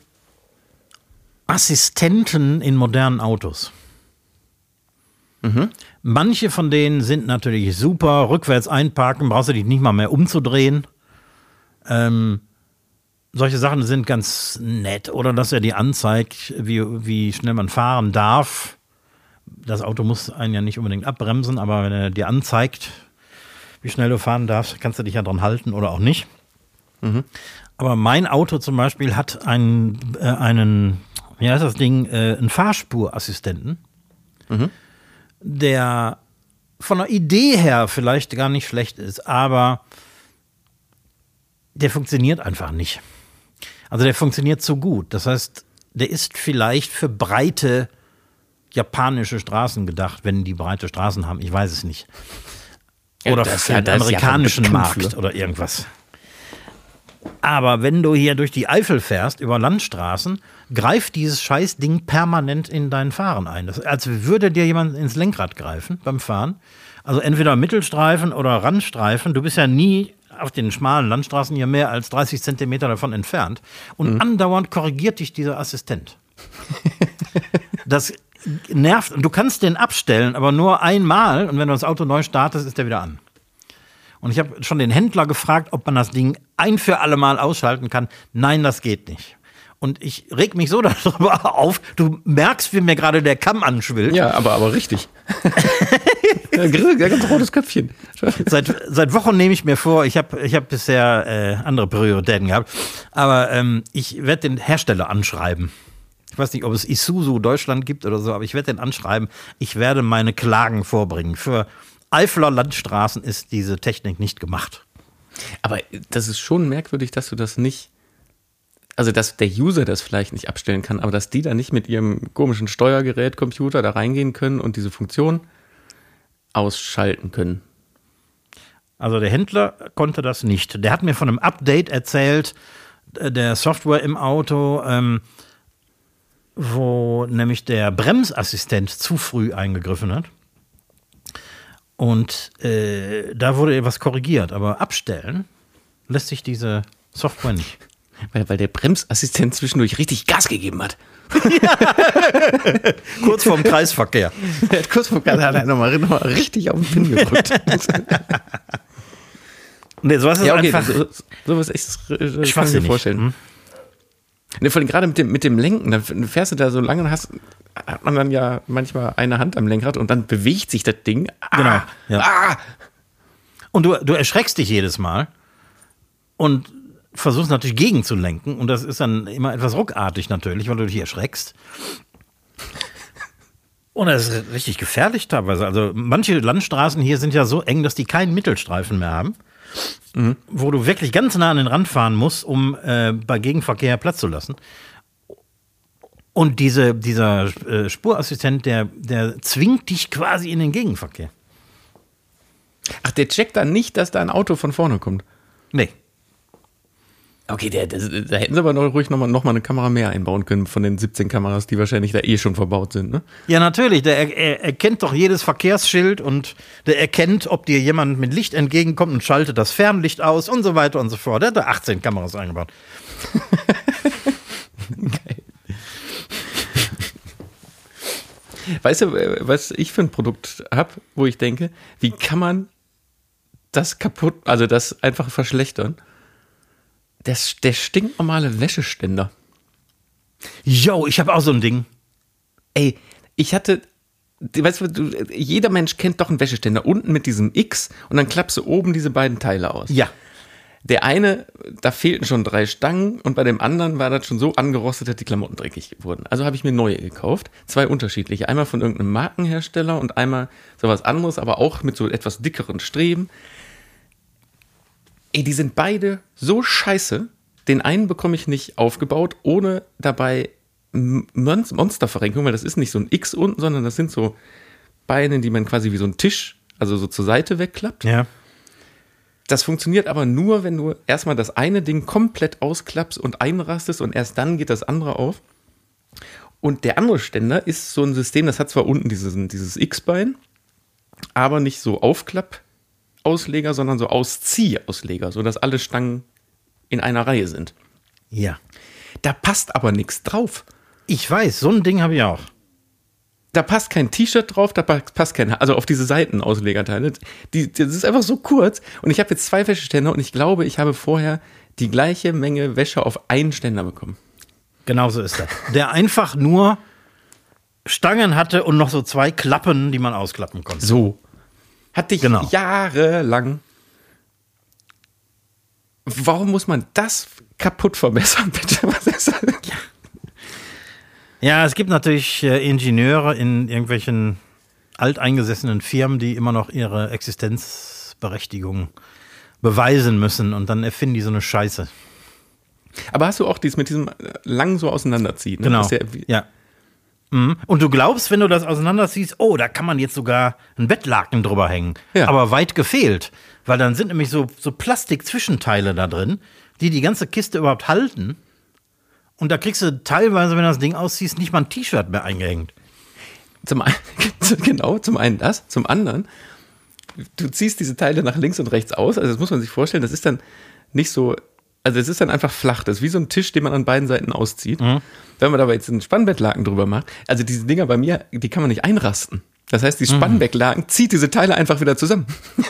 [1.47, 3.73] Assistenten in modernen Autos.
[6.09, 10.87] Manche von denen sind natürlich super, rückwärts einparken, brauchst du dich nicht mal mehr umzudrehen.
[11.89, 12.43] Ähm,
[13.33, 15.09] solche Sachen sind ganz nett.
[15.09, 18.79] Oder dass er dir anzeigt, wie, wie schnell man fahren darf.
[19.47, 22.93] Das Auto muss einen ja nicht unbedingt abbremsen, aber wenn er dir anzeigt,
[23.83, 26.29] wie schnell du fahren darfst, kannst du dich ja dran halten oder auch nicht.
[27.79, 30.99] Aber mein Auto zum Beispiel hat einen, äh, einen
[31.41, 33.79] wie heißt das Ding, äh, einen Fahrspurassistenten,
[35.41, 36.19] der
[36.81, 39.81] von der Idee her vielleicht gar nicht schlecht ist, aber
[41.75, 43.01] der funktioniert einfach nicht.
[43.91, 45.07] Also der funktioniert zu gut.
[45.15, 45.65] Das heißt,
[45.95, 47.89] der ist vielleicht für breite
[48.73, 51.41] japanische Straßen gedacht, wenn die breite Straßen haben.
[51.41, 52.07] Ich weiß es nicht.
[53.25, 55.87] Ja, Oder das- für ja, den amerikanischen bekannt Markt oder irgendwas.
[57.41, 60.41] Aber wenn du hier durch die Eifel fährst, über Landstraßen,
[60.73, 63.67] greift dieses Scheißding permanent in dein Fahren ein.
[63.67, 66.57] Das, als würde dir jemand ins Lenkrad greifen beim Fahren.
[67.05, 69.33] Also entweder Mittelstreifen oder Randstreifen.
[69.33, 73.63] Du bist ja nie auf den schmalen Landstraßen hier mehr als 30 Zentimeter davon entfernt.
[73.97, 76.19] Und andauernd korrigiert dich dieser Assistent.
[77.87, 78.13] das
[78.69, 79.13] nervt.
[79.13, 81.49] Und du kannst den abstellen, aber nur einmal.
[81.49, 83.19] Und wenn du das Auto neu startest, ist der wieder an.
[84.21, 87.39] Und ich habe schon den Händler gefragt, ob man das Ding ein für alle Mal
[87.39, 88.09] ausschalten kann.
[88.33, 89.36] Nein, das geht nicht.
[89.79, 91.81] Und ich reg mich so darüber auf.
[91.97, 94.15] Du merkst, wie mir gerade der Kamm anschwillt.
[94.15, 95.09] Ja, aber, aber richtig.
[96.99, 97.91] ganz rotes Köpfchen.
[98.47, 102.49] Seit, seit Wochen nehme ich mir vor, ich habe ich hab bisher äh, andere Prioritäten
[102.49, 102.71] gehabt,
[103.11, 105.71] aber ähm, ich werde den Hersteller anschreiben.
[106.33, 109.29] Ich weiß nicht, ob es Isuzu Deutschland gibt oder so, aber ich werde den anschreiben.
[109.59, 111.37] Ich werde meine Klagen vorbringen.
[111.37, 111.67] Für
[112.11, 114.85] Eifler Landstraßen ist diese Technik nicht gemacht.
[115.63, 115.79] Aber
[116.11, 117.91] das ist schon merkwürdig, dass du das nicht,
[118.97, 121.89] also dass der User das vielleicht nicht abstellen kann, aber dass die da nicht mit
[121.89, 125.41] ihrem komischen Steuergerät, Computer da reingehen können und diese Funktion
[126.55, 127.61] ausschalten können.
[128.99, 130.83] Also der Händler konnte das nicht.
[130.83, 132.55] Der hat mir von einem Update erzählt,
[133.19, 135.21] äh, der Software im Auto, ähm,
[136.55, 140.25] wo nämlich der Bremsassistent zu früh eingegriffen hat.
[141.97, 145.45] Und äh, da wurde etwas korrigiert, aber abstellen
[146.09, 146.83] lässt sich diese
[147.13, 147.86] Software nicht.
[148.33, 150.97] Weil, weil der Bremsassistent zwischendurch richtig Gas gegeben hat.
[153.23, 154.33] Kurz vorm Kreisverkehr.
[154.71, 157.51] Der hat kurz vor Gas hat er nochmal noch mal richtig auf den Pin gedrückt.
[160.03, 160.85] Nee, sowas ist ja, okay, einfach.
[160.85, 161.07] so,
[161.47, 162.87] sowas echt, kann ich mir Schwachsinnig.
[162.87, 163.19] vorstellen.
[163.19, 163.35] Hm?
[164.61, 167.03] Ne, vor allem gerade mit dem, mit dem Lenken, dann fährst du da so lange
[167.03, 167.31] und hast,
[167.75, 171.29] hat man dann ja manchmal eine Hand am Lenkrad und dann bewegt sich das Ding.
[171.41, 172.21] Ah, Genau, ja.
[172.21, 172.59] Ah,
[173.73, 175.29] Und du, du erschreckst dich jedes Mal
[176.37, 176.71] und
[177.17, 178.57] versuchst natürlich gegenzulenken.
[178.57, 181.55] Und das ist dann immer etwas ruckartig natürlich, weil du dich erschreckst.
[183.93, 185.67] Und das ist richtig gefährlich teilweise.
[185.67, 189.35] Also manche Landstraßen hier sind ja so eng, dass die keinen Mittelstreifen mehr haben.
[190.49, 194.19] Wo du wirklich ganz nah an den Rand fahren musst, um äh, bei Gegenverkehr Platz
[194.19, 194.55] zu lassen.
[196.33, 201.31] Und diese, dieser äh, Spurassistent, der, der zwingt dich quasi in den Gegenverkehr.
[203.03, 205.25] Ach, der checkt dann nicht, dass da ein Auto von vorne kommt.
[205.73, 205.89] Nee.
[207.49, 210.11] Okay, der, das, da hätten sie aber noch, ruhig nochmal noch mal eine Kamera mehr
[210.11, 213.13] einbauen können von den 17 Kameras, die wahrscheinlich da eh schon verbaut sind.
[213.13, 213.23] Ne?
[213.47, 214.03] Ja, natürlich.
[214.03, 218.53] Der er, er erkennt doch jedes Verkehrsschild und der erkennt, ob dir jemand mit Licht
[218.53, 221.43] entgegenkommt und schaltet das Fernlicht aus und so weiter und so fort.
[221.43, 222.73] Der hat da 18 Kameras eingebaut.
[228.83, 231.71] Weißt du, äh, was ich für ein Produkt habe, wo ich denke,
[232.01, 232.69] wie kann man
[233.71, 235.95] das kaputt, also das einfach verschlechtern?
[237.27, 239.33] Das, der stinknormale Wäscheständer.
[240.63, 241.85] Yo, ich habe auch so ein Ding.
[242.73, 242.97] Ey,
[243.35, 243.83] ich hatte,
[244.41, 248.59] weißt du, jeder Mensch kennt doch einen Wäscheständer unten mit diesem X und dann klappst
[248.59, 249.91] du oben diese beiden Teile aus.
[249.91, 250.09] Ja.
[250.85, 251.47] Der eine,
[251.81, 255.17] da fehlten schon drei Stangen und bei dem anderen war das schon so angerostet, dass
[255.17, 256.29] die Klamotten dreckig wurden.
[256.29, 257.51] Also habe ich mir neue gekauft.
[257.67, 258.49] Zwei unterschiedliche.
[258.49, 260.49] Einmal von irgendeinem Markenhersteller und einmal
[260.81, 263.29] sowas anderes, aber auch mit so etwas dickeren Streben.
[265.37, 267.29] Ey, die sind beide so scheiße.
[267.69, 270.49] Den einen bekomme ich nicht aufgebaut, ohne dabei
[270.93, 274.35] Monsterverrenkung, weil das ist nicht so ein X unten, sondern das sind so
[275.07, 278.05] Beine, die man quasi wie so ein Tisch, also so zur Seite wegklappt.
[278.05, 278.27] Ja.
[279.47, 284.17] Das funktioniert aber nur, wenn du erstmal das eine Ding komplett ausklappst und einrastest und
[284.17, 285.43] erst dann geht das andere auf.
[286.63, 290.39] Und der andere Ständer ist so ein System, das hat zwar unten dieses, dieses X-Bein,
[291.35, 292.01] aber nicht so
[293.27, 296.23] Aufklapp-Ausleger, sondern so Auszieh-Ausleger, sodass alle Stangen
[296.89, 297.75] in einer Reihe sind.
[298.31, 298.59] Ja.
[299.23, 300.65] Da passt aber nichts drauf.
[301.07, 302.41] Ich weiß, so ein Ding habe ich auch.
[303.53, 307.13] Da passt kein T-Shirt drauf, da pa- passt kein, also auf diese Seitenauslegerteile.
[307.55, 308.83] Die, das ist einfach so kurz.
[309.03, 311.41] Und ich habe jetzt zwei Wäscheständer und ich glaube, ich habe vorher
[311.79, 314.17] die gleiche Menge Wäsche auf einen Ständer bekommen.
[314.85, 315.49] Genau so ist das.
[315.75, 316.79] Der einfach nur
[317.87, 320.85] Stangen hatte und noch so zwei Klappen, die man ausklappen konnte.
[320.85, 321.19] So.
[321.97, 322.47] Hatte ich Genau.
[322.51, 323.61] jahrelang.
[326.05, 327.27] Warum muss man das
[327.59, 328.87] kaputt verbessern, bitte?
[328.87, 329.35] Was ist das?
[331.41, 334.37] Ja, es gibt natürlich äh, Ingenieure in irgendwelchen
[334.99, 338.89] alteingesessenen Firmen, die immer noch ihre Existenzberechtigung
[339.63, 341.89] beweisen müssen und dann erfinden die so eine Scheiße.
[343.13, 344.13] Aber hast du auch dies mit diesem äh,
[344.45, 345.61] lang so auseinanderziehen?
[345.61, 345.65] Ne?
[345.69, 345.89] Genau.
[345.89, 346.45] Ja ja.
[347.31, 347.57] Mhm.
[347.67, 351.43] Und du glaubst, wenn du das auseinanderziehst, oh, da kann man jetzt sogar ein Bettlaken
[351.43, 351.95] drüber hängen.
[352.15, 352.29] Ja.
[352.29, 353.33] Aber weit gefehlt.
[353.65, 356.41] Weil dann sind nämlich so, so Plastik-Zwischenteile da drin,
[356.81, 358.37] die die ganze Kiste überhaupt halten.
[359.39, 362.25] Und da kriegst du teilweise, wenn du das Ding ausziehst, nicht mal ein T-Shirt mehr
[362.25, 362.73] eingehängt.
[363.67, 363.97] Zum einen,
[364.63, 366.29] genau, zum einen das, zum anderen,
[367.37, 369.19] du ziehst diese Teile nach links und rechts aus.
[369.19, 370.41] Also das muss man sich vorstellen, das ist dann
[370.93, 371.35] nicht so,
[371.87, 372.83] also es ist dann einfach flach.
[372.83, 374.81] Das ist wie so ein Tisch, den man an beiden Seiten auszieht.
[374.81, 375.01] Mhm.
[375.39, 378.61] Wenn man aber jetzt einen Spannbettlaken drüber macht, also diese Dinger bei mir, die kann
[378.61, 379.43] man nicht einrasten.
[379.71, 382.27] Das heißt, die Spannbettlaken zieht diese Teile einfach wieder zusammen.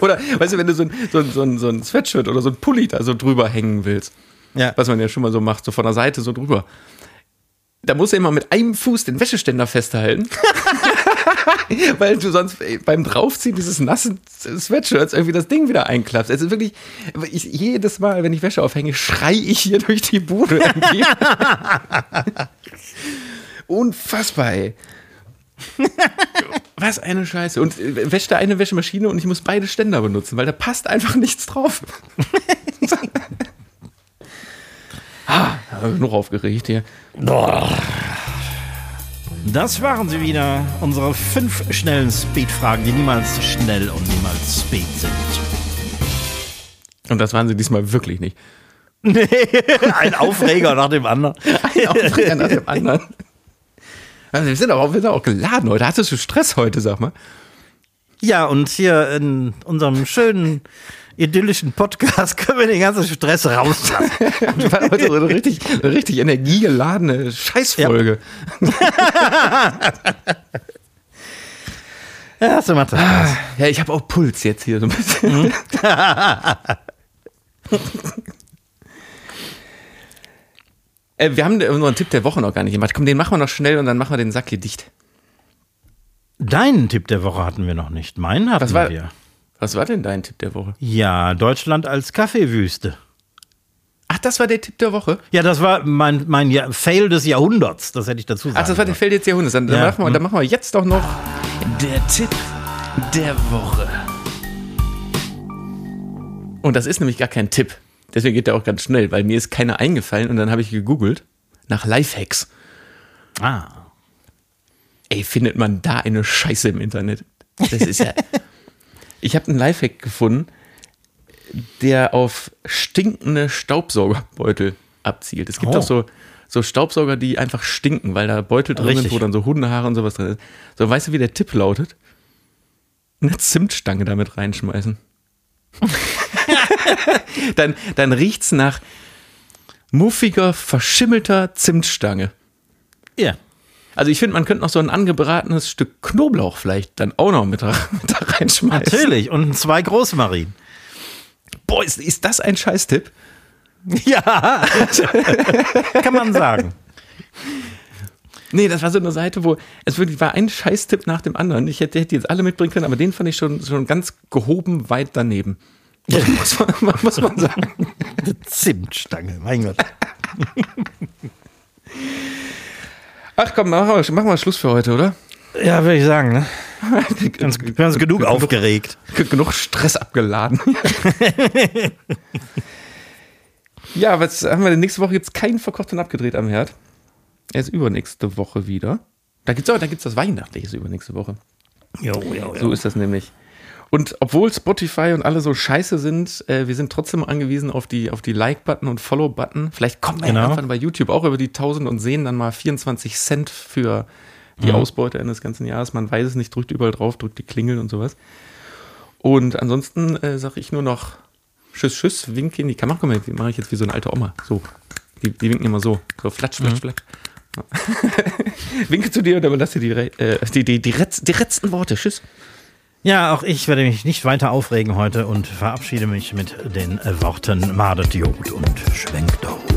[0.00, 2.42] oder, weißt du, wenn du so ein, so, ein, so, ein, so ein Sweatshirt oder
[2.42, 4.12] so ein Pulli da so drüber hängen willst,
[4.54, 4.72] Ja.
[4.76, 6.64] was man ja schon mal so macht, so von der Seite so drüber.
[7.82, 10.28] Da musst du immer mit einem Fuß den Wäscheständer festhalten.
[11.98, 16.30] Weil du sonst beim Draufziehen dieses nassen Sweatshirts irgendwie das Ding wieder einklappst.
[16.30, 16.72] Also wirklich,
[17.30, 20.60] ich, jedes Mal, wenn ich Wäsche aufhänge, schrei ich hier durch die Bude.
[23.66, 24.74] Unfassbar, ey.
[26.76, 27.60] Was eine Scheiße.
[27.60, 30.86] Und äh, wäscht da eine Wäschemaschine und ich muss beide Ständer benutzen, weil da passt
[30.86, 31.82] einfach nichts drauf.
[35.26, 36.84] ah, genug aufgeregt hier.
[39.52, 45.12] Das waren sie wieder, unsere fünf schnellen Speed-Fragen, die niemals schnell und niemals speed sind.
[47.08, 48.36] Und das waren sie diesmal wirklich nicht.
[49.02, 51.36] Ein Aufreger nach dem anderen.
[51.62, 53.00] Ein Aufreger nach dem anderen.
[54.32, 55.86] Also wir sind aber auch, wir sind auch geladen heute.
[55.86, 57.12] Hattest du Stress heute, sag mal?
[58.20, 60.62] Ja, und hier in unserem schönen,
[61.16, 64.10] idyllischen Podcast können wir den ganzen Stress rauslassen.
[64.58, 68.18] Das war heute so eine richtig, eine richtig energiegeladene Scheißfolge.
[72.38, 73.30] Ja, hast du mal Spaß.
[73.58, 75.52] Ja, ich habe auch Puls jetzt hier so ein bisschen.
[81.16, 82.92] äh, wir haben unseren Tipp der Woche noch gar nicht gemacht.
[82.94, 84.90] Komm, den machen wir noch schnell und dann machen wir den Sack hier dicht.
[86.38, 88.18] Deinen Tipp der Woche hatten wir noch nicht.
[88.18, 89.08] Meinen hatten war- wir.
[89.58, 90.74] Was war denn dein Tipp der Woche?
[90.78, 92.96] Ja, Deutschland als Kaffeewüste.
[94.08, 95.18] Ach, das war der Tipp der Woche?
[95.32, 97.92] Ja, das war mein, mein ja Fail des Jahrhunderts.
[97.92, 98.94] Das hätte ich dazu sagen Ach, das war der.
[98.94, 99.54] Feld jetzt Jahrhunderts.
[99.54, 100.12] Dann, dann, Ja, machen wir, hm.
[100.12, 101.02] dann machen wir jetzt doch noch
[101.80, 102.30] der Tipp
[103.14, 103.88] der Woche.
[106.62, 107.76] Und das ist nämlich gar kein Tipp.
[108.14, 110.70] Deswegen geht der auch ganz schnell, weil mir ist keiner eingefallen und dann habe ich
[110.70, 111.24] gegoogelt
[111.68, 112.48] nach Lifehacks.
[113.40, 113.68] Ah.
[115.08, 117.24] Ey, findet man da eine Scheiße im Internet?
[117.58, 118.12] Das ist ja.
[119.20, 120.46] ich habe einen Lifehack gefunden,
[121.82, 125.48] der auf stinkende Staubsaugerbeutel abzielt.
[125.48, 125.78] Es gibt Oh.
[125.78, 126.04] auch so,
[126.48, 129.12] so Staubsauger, die einfach stinken, weil da Beutel drin sind, Richtig.
[129.12, 130.40] wo dann so Hundehaare und sowas drin ist.
[130.76, 131.96] So, weißt du, wie der Tipp lautet?
[133.20, 134.98] Eine Zimtstange damit reinschmeißen.
[137.56, 138.80] dann, dann riecht's nach
[139.92, 142.32] muffiger, verschimmelter Zimtstange.
[143.18, 143.36] Ja.
[143.96, 147.46] Also ich finde, man könnte noch so ein angebratenes Stück Knoblauch vielleicht dann auch noch
[147.46, 147.72] mit, mit
[148.06, 148.68] da reinschmeißen.
[148.68, 149.30] Natürlich.
[149.30, 150.54] Und zwei Großmarien.
[151.66, 153.10] Boah, ist, ist das ein Scheißtipp?
[154.04, 154.66] Ja.
[156.02, 156.72] Kann man sagen.
[158.50, 161.68] Nee, das war so eine Seite, wo es wirklich war ein Scheißtipp nach dem anderen.
[161.68, 164.90] Ich hätte, hätte jetzt alle mitbringen können, aber den fand ich schon, schon ganz gehoben
[164.90, 165.56] weit daneben.
[166.08, 167.74] Muss man, muss man sagen.
[168.16, 169.76] Eine Zimtstange, mein Gott.
[173.36, 175.14] Ach komm, machen wir, machen wir Schluss für heute, oder?
[175.62, 176.46] Ja, würde ich sagen, ne?
[177.38, 178.98] Ganz, ganz genug aufgeregt.
[179.30, 180.60] Genug Stress abgeladen.
[183.94, 184.80] ja, was haben wir denn?
[184.80, 186.74] Nächste Woche jetzt keinen verkocht und abgedreht am Herd.
[187.52, 189.00] Erst übernächste Woche wieder.
[189.46, 191.36] Da gibt's auch, da gibt's das Weihnachtliche übernächste Woche.
[192.00, 193.32] Jo, jo, So ist das nämlich.
[193.90, 198.10] Und obwohl Spotify und alle so scheiße sind, äh, wir sind trotzdem angewiesen auf die,
[198.10, 199.70] auf die Like-Button und Follow-Button.
[199.72, 200.40] Vielleicht kommen wir Genau.
[200.40, 204.06] ja irgendwann bei YouTube auch über die 1000 und sehen dann mal 24 Cent für
[204.58, 205.92] die Ausbeute eines ganzen Jahres.
[205.92, 208.16] Man weiß es nicht, drückt überall drauf, drückt die Klingel und sowas.
[209.18, 211.18] Und ansonsten äh, sage ich nur noch
[211.74, 213.06] Tschüss, Tschüss, winke in die Kamera.
[213.06, 214.34] Mal, die mache ich jetzt wie so eine alte Oma.
[214.48, 214.62] So.
[215.22, 216.00] Die, die winken immer so.
[216.22, 217.02] So, flatsch, flatsch, flatsch.
[218.88, 221.72] Winke zu dir und dann lass dir die, äh, die, die, die, Retz, die letzten
[221.72, 221.94] Worte.
[221.94, 222.22] Tschüss.
[223.02, 227.76] Ja, auch ich werde mich nicht weiter aufregen heute und verabschiede mich mit den Worten
[227.76, 229.75] Madet Jod und schwenkt auf.